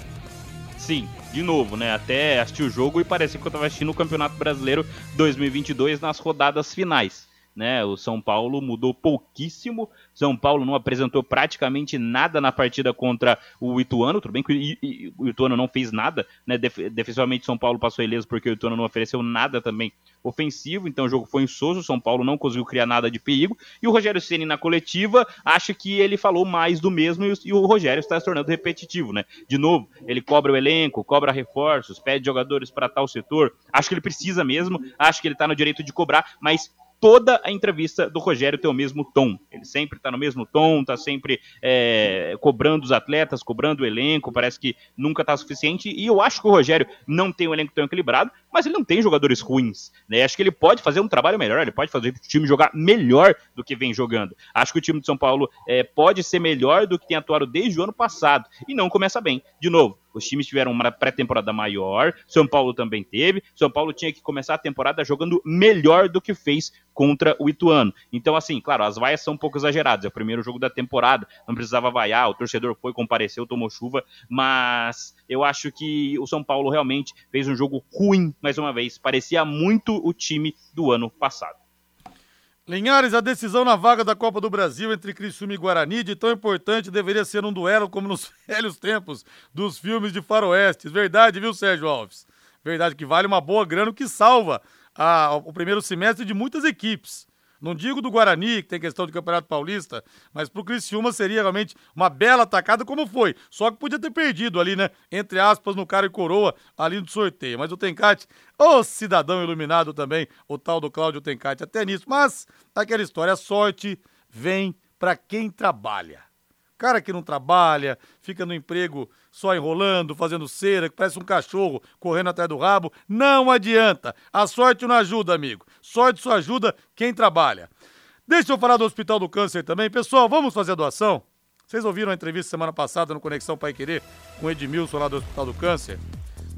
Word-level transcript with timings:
Sim, 0.82 1.08
de 1.32 1.44
novo, 1.44 1.76
né? 1.76 1.94
Até 1.94 2.40
assisti 2.40 2.60
o 2.60 2.68
jogo 2.68 3.00
e 3.00 3.04
parecia 3.04 3.38
que 3.38 3.46
eu 3.46 3.48
estava 3.48 3.66
assistindo 3.66 3.90
o 3.90 3.94
Campeonato 3.94 4.36
Brasileiro 4.36 4.84
2022 5.14 6.00
nas 6.00 6.18
rodadas 6.18 6.74
finais. 6.74 7.28
Né? 7.54 7.84
O 7.84 7.96
São 7.96 8.20
Paulo 8.20 8.60
mudou 8.60 8.94
pouquíssimo. 8.94 9.88
São 10.14 10.36
Paulo 10.36 10.64
não 10.64 10.74
apresentou 10.74 11.22
praticamente 11.22 11.98
nada 11.98 12.40
na 12.40 12.50
partida 12.50 12.92
contra 12.92 13.38
o 13.60 13.80
Ituano. 13.80 14.20
Tudo 14.20 14.32
bem 14.32 14.42
que 14.42 15.12
o 15.16 15.28
Ituano 15.28 15.56
não 15.56 15.68
fez 15.68 15.92
nada, 15.92 16.26
né? 16.46 16.58
Defensivamente, 16.58 17.46
São 17.46 17.58
Paulo 17.58 17.78
passou 17.78 18.04
ileso 18.04 18.26
porque 18.26 18.50
o 18.50 18.52
Ituano 18.52 18.76
não 18.76 18.84
ofereceu 18.84 19.22
nada 19.22 19.60
também 19.60 19.92
ofensivo, 20.22 20.86
então 20.86 21.04
o 21.04 21.08
jogo 21.08 21.26
foi 21.26 21.42
insosso, 21.42 21.80
o 21.80 21.82
São 21.82 21.98
Paulo 21.98 22.24
não 22.24 22.38
conseguiu 22.38 22.64
criar 22.64 22.86
nada 22.86 23.10
de 23.10 23.18
perigo, 23.18 23.58
e 23.82 23.88
o 23.88 23.90
Rogério 23.90 24.20
Ceni 24.20 24.44
na 24.44 24.56
coletiva 24.56 25.26
acha 25.44 25.74
que 25.74 26.00
ele 26.00 26.16
falou 26.16 26.44
mais 26.44 26.80
do 26.80 26.90
mesmo 26.90 27.24
e 27.24 27.32
o, 27.32 27.34
e 27.44 27.52
o 27.52 27.66
Rogério 27.66 28.00
está 28.00 28.18
se 28.18 28.24
tornando 28.24 28.48
repetitivo, 28.48 29.12
né? 29.12 29.24
De 29.48 29.58
novo, 29.58 29.88
ele 30.06 30.20
cobra 30.20 30.52
o 30.52 30.56
elenco, 30.56 31.04
cobra 31.04 31.32
reforços, 31.32 31.98
pede 31.98 32.24
jogadores 32.24 32.70
para 32.70 32.88
tal 32.88 33.08
setor, 33.08 33.52
acho 33.72 33.88
que 33.88 33.94
ele 33.94 34.00
precisa 34.00 34.44
mesmo, 34.44 34.80
acho 34.98 35.20
que 35.20 35.28
ele 35.28 35.34
está 35.34 35.48
no 35.48 35.56
direito 35.56 35.82
de 35.82 35.92
cobrar, 35.92 36.36
mas 36.40 36.72
toda 37.02 37.40
a 37.42 37.50
entrevista 37.50 38.08
do 38.08 38.20
Rogério 38.20 38.56
tem 38.56 38.70
o 38.70 38.72
mesmo 38.72 39.04
tom. 39.04 39.36
Ele 39.50 39.64
sempre 39.64 39.96
está 39.96 40.08
no 40.08 40.16
mesmo 40.16 40.46
tom, 40.46 40.82
está 40.82 40.96
sempre 40.96 41.40
é, 41.60 42.36
cobrando 42.40 42.84
os 42.84 42.92
atletas, 42.92 43.42
cobrando 43.42 43.82
o 43.82 43.86
elenco, 43.86 44.30
parece 44.30 44.60
que 44.60 44.76
nunca 44.96 45.22
está 45.22 45.36
suficiente. 45.36 45.90
E 45.90 46.06
eu 46.06 46.20
acho 46.20 46.40
que 46.40 46.46
o 46.46 46.52
Rogério 46.52 46.86
não 47.04 47.32
tem 47.32 47.48
um 47.48 47.52
elenco 47.52 47.72
tão 47.74 47.86
equilibrado, 47.86 48.30
mas 48.52 48.66
ele 48.66 48.74
não 48.74 48.84
tem 48.84 49.02
jogadores 49.02 49.40
ruins. 49.40 49.90
Né? 50.08 50.22
Acho 50.22 50.36
que 50.36 50.42
ele 50.42 50.50
pode 50.50 50.82
fazer 50.82 51.00
um 51.00 51.08
trabalho 51.08 51.38
melhor, 51.38 51.60
ele 51.60 51.72
pode 51.72 51.90
fazer 51.90 52.10
o 52.10 52.28
time 52.28 52.46
jogar 52.46 52.70
melhor 52.74 53.34
do 53.54 53.64
que 53.64 53.74
vem 53.74 53.94
jogando. 53.94 54.36
Acho 54.54 54.72
que 54.72 54.78
o 54.78 54.82
time 54.82 55.00
de 55.00 55.06
São 55.06 55.16
Paulo 55.16 55.50
é, 55.66 55.82
pode 55.82 56.22
ser 56.22 56.38
melhor 56.38 56.86
do 56.86 56.98
que 56.98 57.06
tem 57.06 57.16
atuado 57.16 57.46
desde 57.46 57.80
o 57.80 57.82
ano 57.82 57.92
passado. 57.92 58.48
E 58.68 58.74
não 58.74 58.88
começa 58.88 59.20
bem. 59.20 59.42
De 59.60 59.70
novo, 59.70 59.98
os 60.14 60.26
times 60.26 60.46
tiveram 60.46 60.70
uma 60.70 60.90
pré-temporada 60.90 61.52
maior, 61.52 62.14
São 62.26 62.46
Paulo 62.46 62.74
também 62.74 63.02
teve. 63.02 63.42
São 63.54 63.70
Paulo 63.70 63.92
tinha 63.92 64.12
que 64.12 64.20
começar 64.20 64.54
a 64.54 64.58
temporada 64.58 65.04
jogando 65.04 65.40
melhor 65.44 66.08
do 66.08 66.20
que 66.20 66.34
fez 66.34 66.72
contra 66.92 67.34
o 67.38 67.48
Ituano. 67.48 67.92
Então, 68.12 68.36
assim, 68.36 68.60
claro, 68.60 68.84
as 68.84 68.96
vaias 68.96 69.22
são 69.22 69.34
um 69.34 69.38
pouco 69.38 69.56
exageradas. 69.56 70.04
É 70.04 70.08
o 70.08 70.12
primeiro 70.12 70.42
jogo 70.42 70.58
da 70.58 70.68
temporada, 70.68 71.26
não 71.48 71.54
precisava 71.54 71.90
vaiar, 71.90 72.28
o 72.28 72.34
torcedor 72.34 72.76
foi, 72.80 72.92
compareceu, 72.92 73.46
tomou 73.46 73.70
chuva, 73.70 74.04
mas 74.28 75.14
eu 75.32 75.42
acho 75.42 75.72
que 75.72 76.18
o 76.18 76.26
São 76.26 76.44
Paulo 76.44 76.70
realmente 76.70 77.14
fez 77.30 77.48
um 77.48 77.54
jogo 77.54 77.82
ruim, 77.92 78.34
mais 78.40 78.58
uma 78.58 78.72
vez. 78.72 78.98
Parecia 78.98 79.44
muito 79.44 80.00
o 80.06 80.12
time 80.12 80.54
do 80.74 80.92
ano 80.92 81.10
passado. 81.10 81.56
Linhares, 82.68 83.12
a 83.12 83.20
decisão 83.20 83.64
na 83.64 83.74
vaga 83.74 84.04
da 84.04 84.14
Copa 84.14 84.40
do 84.40 84.48
Brasil 84.48 84.92
entre 84.92 85.12
Criciúma 85.12 85.54
e 85.54 85.56
Guarani, 85.56 86.04
de 86.04 86.14
tão 86.14 86.30
importante, 86.30 86.92
deveria 86.92 87.24
ser 87.24 87.44
um 87.44 87.52
duelo 87.52 87.88
como 87.88 88.06
nos 88.06 88.30
velhos 88.46 88.78
tempos 88.78 89.24
dos 89.52 89.78
filmes 89.78 90.12
de 90.12 90.22
faroestes. 90.22 90.92
Verdade, 90.92 91.40
viu, 91.40 91.52
Sérgio 91.52 91.88
Alves? 91.88 92.26
Verdade 92.64 92.94
que 92.94 93.04
vale 93.04 93.26
uma 93.26 93.40
boa 93.40 93.64
grana, 93.64 93.92
que 93.92 94.06
salva 94.06 94.62
a, 94.94 95.34
o 95.34 95.52
primeiro 95.52 95.82
semestre 95.82 96.24
de 96.24 96.32
muitas 96.32 96.62
equipes. 96.62 97.26
Não 97.62 97.76
digo 97.76 98.02
do 98.02 98.10
Guarani, 98.10 98.60
que 98.60 98.68
tem 98.68 98.80
questão 98.80 99.06
de 99.06 99.12
Campeonato 99.12 99.46
Paulista, 99.46 100.02
mas 100.34 100.48
pro 100.48 100.64
Criciúma 100.64 101.12
seria 101.12 101.42
realmente 101.42 101.76
uma 101.94 102.10
bela 102.10 102.42
atacada, 102.42 102.84
como 102.84 103.06
foi. 103.06 103.36
Só 103.48 103.70
que 103.70 103.76
podia 103.76 104.00
ter 104.00 104.10
perdido 104.10 104.60
ali, 104.60 104.74
né? 104.74 104.90
Entre 105.12 105.38
aspas, 105.38 105.76
no 105.76 105.86
cara 105.86 106.06
e 106.06 106.10
coroa, 106.10 106.56
ali 106.76 107.00
no 107.00 107.08
sorteio. 107.08 107.60
Mas 107.60 107.70
o 107.70 107.76
Tencate, 107.76 108.26
ô 108.58 108.82
cidadão 108.82 109.44
iluminado 109.44 109.94
também, 109.94 110.26
o 110.48 110.58
tal 110.58 110.80
do 110.80 110.90
Cláudio 110.90 111.20
Tencate, 111.20 111.62
até 111.62 111.84
nisso. 111.84 112.04
Mas, 112.08 112.48
aquela 112.74 113.02
história, 113.02 113.32
a 113.32 113.36
sorte 113.36 113.96
vem 114.28 114.74
para 114.98 115.16
quem 115.16 115.48
trabalha. 115.48 116.31
Cara 116.82 117.00
que 117.00 117.12
não 117.12 117.22
trabalha, 117.22 117.96
fica 118.20 118.44
no 118.44 118.52
emprego 118.52 119.08
só 119.30 119.54
enrolando, 119.54 120.16
fazendo 120.16 120.48
cera, 120.48 120.88
que 120.88 120.96
parece 120.96 121.16
um 121.16 121.22
cachorro 121.22 121.80
correndo 122.00 122.30
atrás 122.30 122.48
do 122.48 122.58
rabo, 122.58 122.92
não 123.08 123.52
adianta. 123.52 124.12
A 124.32 124.48
sorte 124.48 124.84
não 124.84 124.96
ajuda, 124.96 125.32
amigo. 125.32 125.64
Sorte 125.80 126.20
só 126.20 126.32
ajuda 126.32 126.74
quem 126.96 127.14
trabalha. 127.14 127.70
Deixa 128.26 128.52
eu 128.52 128.58
falar 128.58 128.78
do 128.78 128.84
Hospital 128.84 129.20
do 129.20 129.28
Câncer 129.28 129.62
também. 129.62 129.88
Pessoal, 129.88 130.28
vamos 130.28 130.52
fazer 130.52 130.72
a 130.72 130.74
doação? 130.74 131.22
Vocês 131.68 131.84
ouviram 131.84 132.10
a 132.10 132.14
entrevista 132.14 132.50
semana 132.50 132.72
passada 132.72 133.14
no 133.14 133.20
Conexão 133.20 133.56
Pai 133.56 133.72
Querer 133.72 134.02
com 134.40 134.50
Edmilson 134.50 134.98
lá 134.98 135.06
do 135.06 135.18
Hospital 135.18 135.46
do 135.46 135.54
Câncer? 135.54 136.00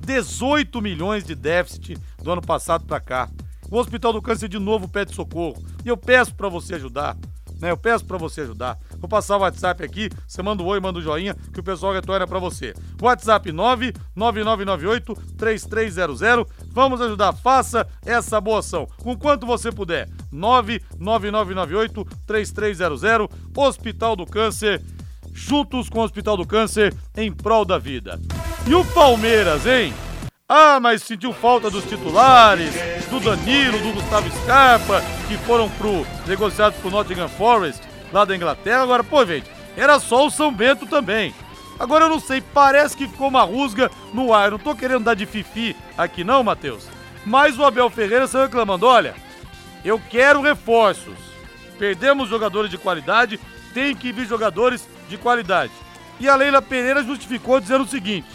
18 0.06 0.80
milhões 0.80 1.22
de 1.22 1.34
déficit 1.34 1.98
do 2.22 2.32
ano 2.32 2.40
passado 2.40 2.86
para 2.86 2.98
cá. 2.98 3.28
O 3.70 3.76
Hospital 3.76 4.14
do 4.14 4.22
Câncer 4.22 4.48
de 4.48 4.58
novo 4.58 4.88
pede 4.88 5.14
socorro. 5.14 5.62
E 5.84 5.88
eu 5.88 5.98
peço 5.98 6.34
para 6.34 6.48
você 6.48 6.76
ajudar 6.76 7.14
né? 7.64 7.70
Eu 7.70 7.76
peço 7.78 8.04
para 8.04 8.18
você 8.18 8.42
ajudar. 8.42 8.76
Vou 8.98 9.08
passar 9.08 9.38
o 9.38 9.40
WhatsApp 9.40 9.82
aqui, 9.82 10.10
você 10.28 10.42
manda 10.42 10.62
o 10.62 10.66
um 10.66 10.68
oi, 10.68 10.78
manda 10.80 10.98
o 10.98 11.00
um 11.00 11.04
joinha, 11.04 11.34
que 11.50 11.60
o 11.60 11.62
pessoal 11.62 11.94
retorna 11.94 12.26
para 12.26 12.38
você. 12.38 12.74
WhatsApp 13.00 13.50
99998-3300. 13.50 16.46
Vamos 16.70 17.00
ajudar, 17.00 17.32
faça 17.32 17.88
essa 18.04 18.38
boa 18.38 18.58
ação. 18.58 18.86
Com 19.02 19.16
quanto 19.16 19.46
você 19.46 19.72
puder. 19.72 20.10
99998-3300. 20.32 23.30
Hospital 23.56 24.14
do 24.14 24.26
Câncer. 24.26 24.82
Juntos 25.32 25.88
com 25.88 26.00
o 26.00 26.04
Hospital 26.04 26.36
do 26.36 26.46
Câncer 26.46 26.94
em 27.16 27.32
prol 27.32 27.64
da 27.64 27.78
vida. 27.78 28.20
E 28.66 28.74
o 28.74 28.84
Palmeiras, 28.84 29.66
hein? 29.66 29.94
Ah, 30.46 30.78
mas 30.78 31.02
sentiu 31.02 31.32
falta 31.32 31.70
dos 31.70 31.84
titulares, 31.84 32.74
do 33.08 33.18
Danilo, 33.18 33.78
do 33.78 33.94
Gustavo 33.94 34.30
Scarpa, 34.42 35.02
que 35.26 35.38
foram 35.38 35.70
pro 35.70 36.06
negociados 36.26 36.78
pro 36.80 36.90
Nottingham 36.90 37.30
Forest, 37.30 37.80
lá 38.12 38.26
da 38.26 38.36
Inglaterra. 38.36 38.82
Agora, 38.82 39.02
pô, 39.02 39.24
gente, 39.24 39.50
era 39.74 39.98
só 39.98 40.26
o 40.26 40.30
São 40.30 40.52
Bento 40.52 40.84
também. 40.84 41.34
Agora 41.78 42.04
eu 42.04 42.08
não 42.10 42.20
sei, 42.20 42.42
parece 42.42 42.94
que 42.94 43.08
ficou 43.08 43.28
uma 43.28 43.40
rusga 43.40 43.90
no 44.12 44.34
ar. 44.34 44.48
Eu 44.48 44.50
não 44.52 44.58
tô 44.58 44.74
querendo 44.74 45.04
dar 45.04 45.14
de 45.14 45.24
fifi 45.24 45.74
aqui 45.96 46.22
não, 46.22 46.44
Matheus. 46.44 46.88
Mas 47.24 47.58
o 47.58 47.64
Abel 47.64 47.88
Ferreira 47.88 48.26
saiu 48.26 48.44
reclamando, 48.44 48.86
olha, 48.86 49.14
eu 49.82 49.98
quero 50.10 50.42
reforços. 50.42 51.16
Perdemos 51.78 52.28
jogadores 52.28 52.70
de 52.70 52.76
qualidade, 52.76 53.40
tem 53.72 53.96
que 53.96 54.12
vir 54.12 54.26
jogadores 54.26 54.86
de 55.08 55.16
qualidade. 55.16 55.72
E 56.20 56.28
a 56.28 56.36
Leila 56.36 56.60
Pereira 56.60 57.02
justificou 57.02 57.58
dizendo 57.58 57.84
o 57.84 57.88
seguinte: 57.88 58.28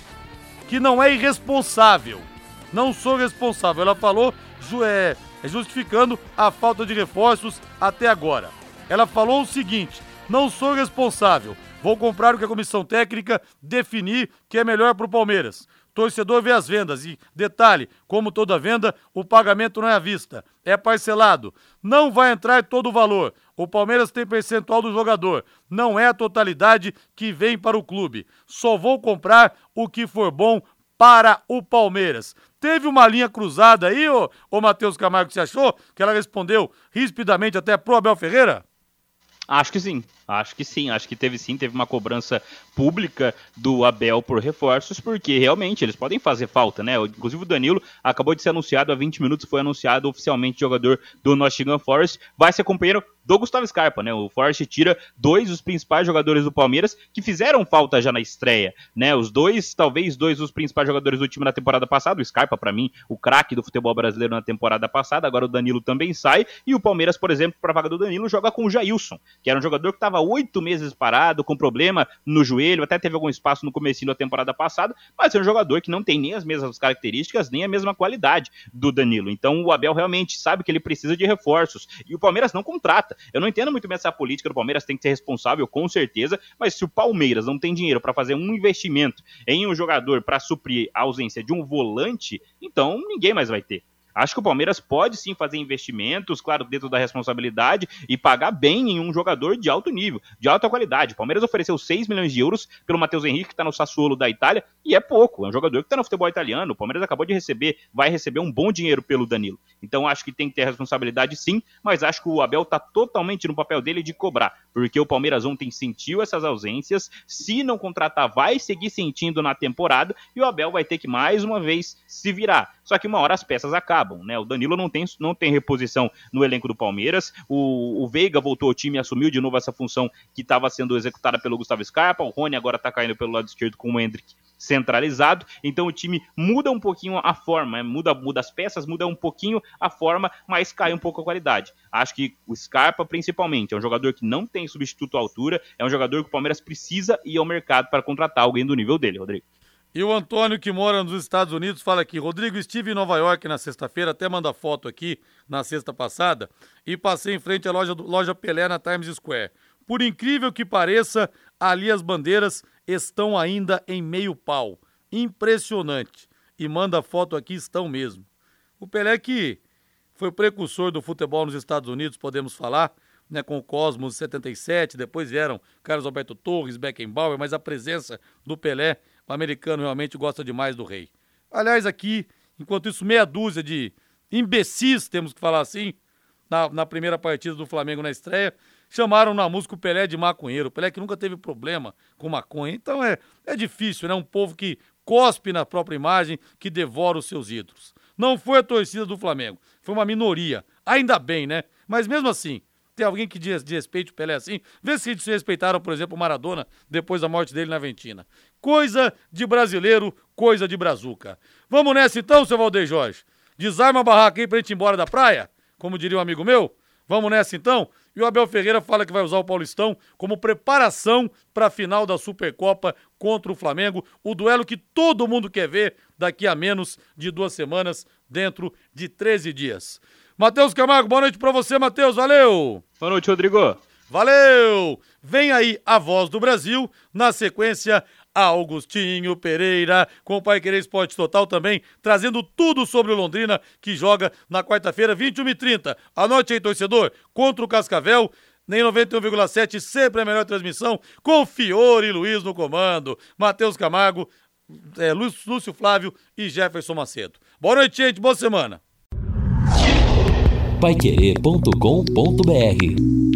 que 0.69 0.79
não 0.79 1.01
é 1.01 1.11
irresponsável. 1.11 2.21
Não 2.71 2.93
sou 2.93 3.17
responsável. 3.17 3.81
Ela 3.81 3.95
falou 3.95 4.33
é, 4.85 5.17
justificando 5.43 6.17
a 6.37 6.51
falta 6.51 6.85
de 6.85 6.93
reforços 6.93 7.59
até 7.81 8.07
agora. 8.07 8.51
Ela 8.87 9.07
falou 9.07 9.41
o 9.41 9.47
seguinte: 9.47 10.01
não 10.29 10.49
sou 10.49 10.75
responsável. 10.75 11.57
Vou 11.81 11.97
comprar 11.97 12.35
o 12.35 12.37
que 12.37 12.45
a 12.45 12.47
comissão 12.47 12.85
técnica 12.85 13.41
definir 13.61 14.29
que 14.47 14.59
é 14.59 14.63
melhor 14.63 14.93
para 14.93 15.05
o 15.05 15.09
Palmeiras. 15.09 15.67
Torcedor 15.99 16.41
vê 16.41 16.53
as 16.53 16.65
vendas 16.65 17.03
e, 17.03 17.19
detalhe, 17.35 17.89
como 18.07 18.31
toda 18.31 18.57
venda, 18.57 18.95
o 19.13 19.21
pagamento 19.21 19.81
não 19.81 19.89
é 19.89 19.95
à 19.95 19.99
vista, 19.99 20.45
é 20.63 20.77
parcelado. 20.77 21.53
Não 21.83 22.09
vai 22.09 22.31
entrar 22.31 22.63
todo 22.63 22.87
o 22.87 22.91
valor. 22.93 23.33
O 23.53 23.67
Palmeiras 23.67 24.09
tem 24.09 24.25
percentual 24.25 24.81
do 24.81 24.93
jogador, 24.93 25.43
não 25.69 25.99
é 25.99 26.07
a 26.07 26.13
totalidade 26.13 26.95
que 27.13 27.33
vem 27.33 27.57
para 27.57 27.77
o 27.77 27.83
clube. 27.83 28.25
Só 28.47 28.77
vou 28.77 29.01
comprar 29.01 29.53
o 29.75 29.89
que 29.89 30.07
for 30.07 30.31
bom 30.31 30.61
para 30.97 31.41
o 31.49 31.61
Palmeiras. 31.61 32.33
Teve 32.61 32.87
uma 32.87 33.05
linha 33.05 33.27
cruzada 33.27 33.87
aí, 33.87 34.07
ô, 34.07 34.31
ô 34.49 34.61
Matheus 34.61 34.95
Camargo, 34.95 35.27
que 35.27 35.33
você 35.33 35.41
achou? 35.41 35.77
Que 35.93 36.01
ela 36.01 36.13
respondeu 36.13 36.71
rispidamente 36.91 37.57
até 37.57 37.75
pro 37.75 37.97
Abel 37.97 38.15
Ferreira? 38.15 38.63
Acho 39.45 39.69
que 39.69 39.81
sim. 39.81 40.01
Acho 40.29 40.55
que 40.55 40.63
sim, 40.63 40.91
acho 40.91 41.07
que 41.07 41.15
teve 41.15 41.39
sim, 41.39 41.57
teve 41.57 41.73
uma 41.73 41.87
cobrança 41.87 42.39
pública 42.75 43.33
do 43.57 43.83
Abel 43.83 44.21
por 44.21 44.39
reforços, 44.39 44.99
porque 44.99 45.39
realmente 45.39 45.83
eles 45.83 45.95
podem 45.95 46.19
fazer 46.19 46.45
falta, 46.45 46.83
né? 46.83 46.95
Inclusive 46.97 47.41
o 47.41 47.45
Danilo 47.45 47.81
acabou 48.03 48.35
de 48.35 48.43
ser 48.43 48.49
anunciado 48.49 48.91
há 48.91 48.95
20 48.95 49.23
minutos, 49.23 49.49
foi 49.49 49.61
anunciado 49.61 50.07
oficialmente 50.07 50.59
jogador 50.59 50.99
do 51.23 51.35
Nottingham 51.35 51.79
Forest, 51.79 52.19
vai 52.37 52.53
ser 52.53 52.63
companheiro 52.63 53.03
do 53.29 53.37
Gustavo 53.37 53.67
Scarpa, 53.67 54.01
né? 54.01 54.11
O 54.11 54.27
Forest 54.27 54.65
tira 54.65 54.97
dois 55.15 55.49
dos 55.49 55.61
principais 55.61 56.07
jogadores 56.07 56.43
do 56.43 56.51
Palmeiras 56.51 56.97
que 57.13 57.21
fizeram 57.21 57.63
falta 57.63 58.01
já 58.01 58.11
na 58.11 58.19
estreia, 58.19 58.73
né? 58.95 59.15
Os 59.15 59.29
dois, 59.29 59.75
talvez 59.75 60.17
dois 60.17 60.39
dos 60.39 60.49
principais 60.49 60.87
jogadores 60.87 61.19
do 61.19 61.27
time 61.27 61.45
na 61.45 61.53
temporada 61.53 61.85
passada, 61.85 62.19
o 62.19 62.25
Scarpa 62.25 62.57
para 62.57 62.71
mim, 62.71 62.89
o 63.07 63.15
craque 63.15 63.55
do 63.55 63.61
futebol 63.61 63.93
brasileiro 63.93 64.33
na 64.33 64.41
temporada 64.41 64.89
passada, 64.89 65.27
agora 65.27 65.45
o 65.45 65.47
Danilo 65.47 65.79
também 65.79 66.11
sai 66.11 66.43
e 66.65 66.73
o 66.73 66.79
Palmeiras, 66.79 67.17
por 67.17 67.29
exemplo, 67.29 67.55
para 67.61 67.71
vaga 67.71 67.87
do 67.87 67.99
Danilo 67.99 68.27
joga 68.27 68.51
com 68.51 68.65
o 68.65 68.69
Jailson, 68.69 69.19
que 69.43 69.49
era 69.51 69.59
um 69.59 69.61
jogador 69.61 69.91
que 69.91 69.97
estava 69.97 70.19
oito 70.19 70.59
meses 70.59 70.91
parado, 70.91 71.43
com 71.43 71.55
problema 71.55 72.07
no 72.25 72.43
joelho, 72.43 72.81
até 72.81 72.97
teve 72.97 73.13
algum 73.13 73.29
espaço 73.29 73.63
no 73.63 73.71
começo 73.71 74.03
da 74.07 74.15
temporada 74.15 74.55
passada, 74.55 74.95
mas 75.15 75.35
é 75.35 75.39
um 75.39 75.43
jogador 75.43 75.81
que 75.81 75.91
não 75.91 76.03
tem 76.03 76.19
nem 76.19 76.33
as 76.33 76.43
mesmas 76.43 76.79
características, 76.79 77.51
nem 77.51 77.63
a 77.63 77.67
mesma 77.67 77.93
qualidade 77.93 78.49
do 78.73 78.91
Danilo. 78.91 79.29
Então 79.29 79.63
o 79.63 79.71
Abel 79.71 79.93
realmente 79.93 80.35
sabe 80.39 80.63
que 80.63 80.71
ele 80.71 80.79
precisa 80.79 81.15
de 81.15 81.27
reforços. 81.27 81.87
E 82.07 82.15
o 82.15 82.19
Palmeiras 82.19 82.53
não 82.53 82.63
contrata. 82.63 83.18
Eu 83.33 83.41
não 83.41 83.47
entendo 83.47 83.71
muito 83.71 83.87
bem 83.87 83.95
essa 83.95 84.11
política 84.11 84.49
do 84.49 84.55
Palmeiras, 84.55 84.85
tem 84.85 84.95
que 84.95 85.03
ser 85.03 85.09
responsável, 85.09 85.67
com 85.67 85.87
certeza, 85.87 86.39
mas 86.59 86.75
se 86.75 86.83
o 86.83 86.89
Palmeiras 86.89 87.45
não 87.45 87.59
tem 87.59 87.73
dinheiro 87.73 88.01
para 88.01 88.13
fazer 88.13 88.35
um 88.35 88.53
investimento 88.53 89.23
em 89.47 89.67
um 89.67 89.75
jogador 89.75 90.21
para 90.21 90.39
suprir 90.39 90.89
a 90.93 91.01
ausência 91.01 91.43
de 91.43 91.53
um 91.53 91.65
volante, 91.65 92.41
então 92.61 92.99
ninguém 93.07 93.33
mais 93.33 93.49
vai 93.49 93.61
ter. 93.61 93.83
Acho 94.13 94.33
que 94.33 94.39
o 94.39 94.43
Palmeiras 94.43 94.79
pode 94.79 95.17
sim 95.17 95.33
fazer 95.33 95.57
investimentos, 95.57 96.41
claro, 96.41 96.63
dentro 96.63 96.89
da 96.89 96.97
responsabilidade 96.97 97.87
e 98.07 98.17
pagar 98.17 98.51
bem 98.51 98.91
em 98.91 98.99
um 98.99 99.13
jogador 99.13 99.57
de 99.57 99.69
alto 99.69 99.89
nível, 99.89 100.21
de 100.39 100.49
alta 100.49 100.69
qualidade. 100.69 101.13
O 101.13 101.17
Palmeiras 101.17 101.43
ofereceu 101.43 101.77
6 101.77 102.07
milhões 102.07 102.33
de 102.33 102.39
euros 102.39 102.67
pelo 102.85 102.99
Matheus 102.99 103.25
Henrique, 103.25 103.49
que 103.49 103.53
está 103.53 103.63
no 103.63 103.71
Sassuolo 103.71 104.15
da 104.15 104.29
Itália, 104.29 104.63
e 104.83 104.95
é 104.95 104.99
pouco. 104.99 105.45
É 105.45 105.49
um 105.49 105.51
jogador 105.51 105.81
que 105.81 105.87
está 105.87 105.97
no 105.97 106.03
futebol 106.03 106.27
italiano. 106.27 106.73
O 106.73 106.75
Palmeiras 106.75 107.03
acabou 107.03 107.25
de 107.25 107.33
receber, 107.33 107.77
vai 107.93 108.09
receber 108.09 108.39
um 108.39 108.51
bom 108.51 108.71
dinheiro 108.71 109.01
pelo 109.01 109.25
Danilo. 109.25 109.59
Então 109.81 110.07
acho 110.07 110.23
que 110.23 110.31
tem 110.31 110.49
que 110.49 110.55
ter 110.55 110.65
responsabilidade 110.65 111.35
sim, 111.35 111.61
mas 111.83 112.03
acho 112.03 112.21
que 112.21 112.29
o 112.29 112.41
Abel 112.41 112.63
está 112.63 112.79
totalmente 112.79 113.47
no 113.47 113.55
papel 113.55 113.81
dele 113.81 114.03
de 114.03 114.13
cobrar, 114.13 114.53
porque 114.73 114.99
o 114.99 115.05
Palmeiras 115.05 115.45
ontem 115.45 115.71
sentiu 115.71 116.21
essas 116.21 116.43
ausências. 116.43 117.09
Se 117.27 117.63
não 117.63 117.77
contratar, 117.77 118.31
vai 118.33 118.59
seguir 118.59 118.89
sentindo 118.89 119.41
na 119.41 119.55
temporada 119.55 120.15
e 120.35 120.41
o 120.41 120.45
Abel 120.45 120.71
vai 120.71 120.83
ter 120.83 120.97
que 120.97 121.07
mais 121.07 121.43
uma 121.43 121.59
vez 121.59 121.97
se 122.07 122.31
virar. 122.31 122.75
Só 122.83 122.97
que 122.97 123.07
uma 123.07 123.19
hora 123.19 123.33
as 123.33 123.43
peças 123.43 123.73
acabam, 123.73 123.98
né? 124.23 124.37
O 124.37 124.45
Danilo 124.45 124.75
não 124.75 124.89
tem, 124.89 125.05
não 125.19 125.33
tem 125.33 125.51
reposição 125.51 126.09
no 126.31 126.43
elenco 126.43 126.67
do 126.67 126.75
Palmeiras. 126.75 127.33
O, 127.47 128.03
o 128.03 128.07
Veiga 128.07 128.39
voltou 128.39 128.69
ao 128.69 128.73
time 128.73 128.97
e 128.97 128.99
assumiu 128.99 129.29
de 129.29 129.41
novo 129.41 129.57
essa 129.57 129.71
função 129.71 130.09
que 130.33 130.41
estava 130.41 130.69
sendo 130.69 130.97
executada 130.97 131.39
pelo 131.39 131.57
Gustavo 131.57 131.83
Scarpa. 131.83 132.23
O 132.23 132.29
Rony 132.29 132.55
agora 132.55 132.77
está 132.77 132.91
caindo 132.91 133.15
pelo 133.15 133.31
lado 133.31 133.47
esquerdo 133.47 133.77
com 133.77 133.93
o 133.93 133.99
Hendrick 133.99 134.35
centralizado, 134.59 135.45
então 135.63 135.87
o 135.87 135.91
time 135.91 136.21
muda 136.35 136.69
um 136.69 136.79
pouquinho 136.79 137.17
a 137.23 137.33
forma, 137.33 137.77
né? 137.77 137.83
muda, 137.83 138.13
muda 138.13 138.41
as 138.41 138.51
peças, 138.51 138.85
muda 138.85 139.07
um 139.07 139.15
pouquinho 139.15 139.61
a 139.79 139.89
forma, 139.89 140.29
mas 140.45 140.73
cai 140.73 140.93
um 140.93 140.97
pouco 140.97 141.21
a 141.21 141.23
qualidade. 141.23 141.73
Acho 141.89 142.13
que 142.13 142.35
o 142.45 142.53
Scarpa, 142.53 143.05
principalmente, 143.05 143.73
é 143.73 143.77
um 143.77 143.81
jogador 143.81 144.13
que 144.13 144.25
não 144.25 144.45
tem 144.45 144.67
substituto 144.67 145.17
à 145.17 145.21
altura, 145.21 145.61
é 145.77 145.85
um 145.85 145.89
jogador 145.89 146.21
que 146.21 146.27
o 146.27 146.31
Palmeiras 146.31 146.59
precisa 146.59 147.17
ir 147.23 147.37
ao 147.37 147.45
mercado 147.45 147.89
para 147.89 148.03
contratar 148.03 148.43
alguém 148.43 148.65
do 148.65 148.75
nível 148.75 148.97
dele, 148.97 149.17
Rodrigo. 149.17 149.45
E 149.93 150.03
o 150.03 150.13
Antônio, 150.13 150.59
que 150.59 150.71
mora 150.71 151.03
nos 151.03 151.19
Estados 151.23 151.51
Unidos, 151.51 151.81
fala 151.81 152.01
aqui: 152.01 152.19
Rodrigo, 152.19 152.57
estive 152.57 152.91
em 152.91 152.93
Nova 152.93 153.17
York 153.17 153.47
na 153.47 153.57
sexta-feira, 153.57 154.11
até 154.11 154.29
manda 154.29 154.53
foto 154.53 154.87
aqui 154.87 155.19
na 155.47 155.63
sexta 155.63 155.91
passada, 155.91 156.49
e 156.85 156.95
passei 156.95 157.33
em 157.33 157.39
frente 157.39 157.67
à 157.67 157.71
loja, 157.71 157.93
loja 157.93 158.35
Pelé 158.35 158.67
na 158.67 158.77
Times 158.77 159.07
Square. 159.15 159.51
Por 159.87 160.03
incrível 160.03 160.53
que 160.53 160.63
pareça, 160.63 161.27
ali 161.59 161.89
as 161.89 162.03
bandeiras 162.03 162.63
estão 162.85 163.35
ainda 163.35 163.83
em 163.87 164.01
meio 164.01 164.35
pau. 164.35 164.79
Impressionante. 165.11 166.29
E 166.59 166.67
manda 166.67 167.01
foto 167.01 167.35
aqui, 167.35 167.55
estão 167.55 167.89
mesmo. 167.89 168.23
O 168.79 168.87
Pelé 168.87 169.17
que 169.17 169.59
foi 170.13 170.27
o 170.27 170.33
precursor 170.33 170.91
do 170.91 171.01
futebol 171.01 171.45
nos 171.45 171.55
Estados 171.55 171.89
Unidos, 171.89 172.17
podemos 172.17 172.53
falar, 172.53 172.93
né, 173.29 173.41
com 173.41 173.57
o 173.57 173.63
Cosmos 173.63 174.17
77, 174.17 174.97
depois 174.97 175.31
vieram 175.31 175.61
Carlos 175.81 176.05
Alberto 176.05 176.35
Torres, 176.35 176.77
Beckenbauer, 176.77 177.39
mas 177.39 177.53
a 177.53 177.59
presença 177.59 178.19
do 178.45 178.57
Pelé 178.57 178.99
o 179.29 179.33
americano 179.33 179.83
realmente 179.83 180.17
gosta 180.17 180.43
demais 180.43 180.75
do 180.75 180.83
rei. 180.83 181.09
Aliás, 181.51 181.85
aqui, 181.85 182.27
enquanto 182.59 182.89
isso, 182.89 183.05
meia 183.05 183.25
dúzia 183.25 183.61
de 183.61 183.93
imbecis, 184.31 185.07
temos 185.07 185.33
que 185.33 185.39
falar 185.39 185.61
assim, 185.61 185.93
na, 186.49 186.67
na 186.69 186.85
primeira 186.85 187.17
partida 187.17 187.55
do 187.55 187.65
Flamengo 187.65 188.01
na 188.01 188.09
estreia, 188.09 188.53
chamaram 188.89 189.33
na 189.33 189.47
música 189.47 189.75
o 189.75 189.77
Pelé 189.77 190.07
de 190.07 190.17
maconheiro. 190.17 190.69
O 190.69 190.71
Pelé 190.71 190.89
que 190.89 190.99
nunca 190.99 191.15
teve 191.15 191.37
problema 191.37 191.93
com 192.17 192.27
maconha. 192.27 192.73
Então 192.73 193.03
é, 193.03 193.17
é 193.45 193.55
difícil, 193.55 194.07
né? 194.07 194.15
Um 194.15 194.23
povo 194.23 194.55
que 194.55 194.79
cospe 195.05 195.53
na 195.53 195.65
própria 195.65 195.95
imagem, 195.95 196.39
que 196.59 196.69
devora 196.69 197.17
os 197.17 197.25
seus 197.25 197.51
ídolos. 197.51 197.93
Não 198.17 198.37
foi 198.37 198.59
a 198.59 198.63
torcida 198.63 199.05
do 199.05 199.17
Flamengo, 199.17 199.59
foi 199.81 199.93
uma 199.93 200.05
minoria. 200.05 200.65
Ainda 200.85 201.17
bem, 201.17 201.47
né? 201.47 201.63
Mas 201.87 202.07
mesmo 202.07 202.27
assim, 202.27 202.61
tem 202.99 203.05
alguém 203.05 203.27
que 203.27 203.39
desrespeite 203.39 204.11
o 204.11 204.13
Pelé 204.13 204.33
assim? 204.33 204.59
Vê 204.83 204.99
se 204.99 205.15
desrespeitaram, 205.15 205.79
por 205.79 205.93
exemplo, 205.93 206.17
o 206.17 206.19
Maradona 206.19 206.67
depois 206.89 207.21
da 207.21 207.29
morte 207.29 207.53
dele 207.53 207.69
na 207.69 207.77
Argentina. 207.77 208.27
Coisa 208.61 209.13
de 209.31 209.45
brasileiro, 209.45 210.15
coisa 210.35 210.67
de 210.67 210.75
brazuca. 210.75 211.37
Vamos 211.69 211.93
nessa 211.93 212.19
então, 212.19 212.45
seu 212.45 212.57
Valdeir 212.57 212.85
Jorge? 212.85 213.23
Desarma 213.57 214.01
a 214.01 214.03
barraca 214.03 214.41
aí 214.41 214.47
pra 214.47 214.57
gente 214.57 214.71
ir 214.71 214.73
embora 214.73 214.97
da 214.97 215.05
praia, 215.05 215.49
como 215.77 215.97
diria 215.97 216.17
um 216.17 216.21
amigo 216.21 216.43
meu. 216.43 216.75
Vamos 217.07 217.31
nessa 217.31 217.55
então? 217.55 217.89
E 218.15 218.21
o 218.21 218.25
Abel 218.25 218.45
Ferreira 218.45 218.81
fala 218.81 219.05
que 219.05 219.11
vai 219.11 219.23
usar 219.23 219.39
o 219.39 219.43
Paulistão 219.43 219.97
como 220.17 220.37
preparação 220.37 221.29
para 221.53 221.65
a 221.65 221.69
final 221.69 222.05
da 222.05 222.17
Supercopa 222.17 222.95
contra 223.17 223.51
o 223.51 223.55
Flamengo, 223.55 224.05
o 224.23 224.35
duelo 224.35 224.65
que 224.65 224.77
todo 224.77 225.27
mundo 225.27 225.49
quer 225.49 225.67
ver 225.67 225.95
daqui 226.17 226.45
a 226.45 226.53
menos 226.53 226.99
de 227.17 227.31
duas 227.31 227.53
semanas, 227.53 228.05
dentro 228.29 228.71
de 228.93 229.09
13 229.09 229.51
dias. 229.51 229.99
Matheus 230.37 230.73
Camargo, 230.73 231.09
boa 231.09 231.21
noite 231.21 231.37
para 231.37 231.51
você, 231.51 231.79
Matheus, 231.79 232.15
valeu! 232.15 232.83
Boa 232.99 233.09
noite, 233.09 233.29
Rodrigo. 233.29 233.77
Valeu! 234.09 234.99
Vem 235.21 235.51
aí 235.51 235.79
a 235.85 235.99
voz 235.99 236.29
do 236.29 236.39
Brasil, 236.39 236.89
na 237.13 237.31
sequência 237.31 238.03
Augustinho 238.33 239.35
Pereira, 239.35 240.07
com 240.23 240.37
o 240.37 240.41
Pai 240.41 240.61
Querer 240.61 240.79
Esporte 240.79 241.15
Total 241.15 241.45
também, 241.47 241.81
trazendo 242.01 242.43
tudo 242.43 242.85
sobre 242.85 243.11
o 243.11 243.15
Londrina, 243.15 243.59
que 243.81 243.95
joga 243.95 244.31
na 244.49 244.63
quarta-feira, 244.63 245.15
21h30. 245.15 245.95
Anoite 246.15 246.53
aí, 246.53 246.59
torcedor, 246.59 247.11
contra 247.33 247.65
o 247.65 247.67
Cascavel, 247.67 248.31
nem 248.67 248.81
91,7, 248.81 249.79
sempre 249.79 250.21
a 250.21 250.25
melhor 250.25 250.45
transmissão, 250.45 250.99
com 251.23 251.45
Fiore 251.45 252.11
Luiz 252.11 252.43
no 252.43 252.53
comando, 252.53 253.17
Matheus 253.37 253.75
Camargo, 253.75 254.29
é, 254.97 255.13
Lúcio 255.13 255.73
Flávio 255.73 256.13
e 256.37 256.49
Jefferson 256.49 256.93
Macedo. 256.93 257.39
Boa 257.59 257.75
noite, 257.75 257.97
gente, 257.97 258.21
boa 258.21 258.35
semana. 258.35 258.79
Paiquerê.com.br 260.79 263.28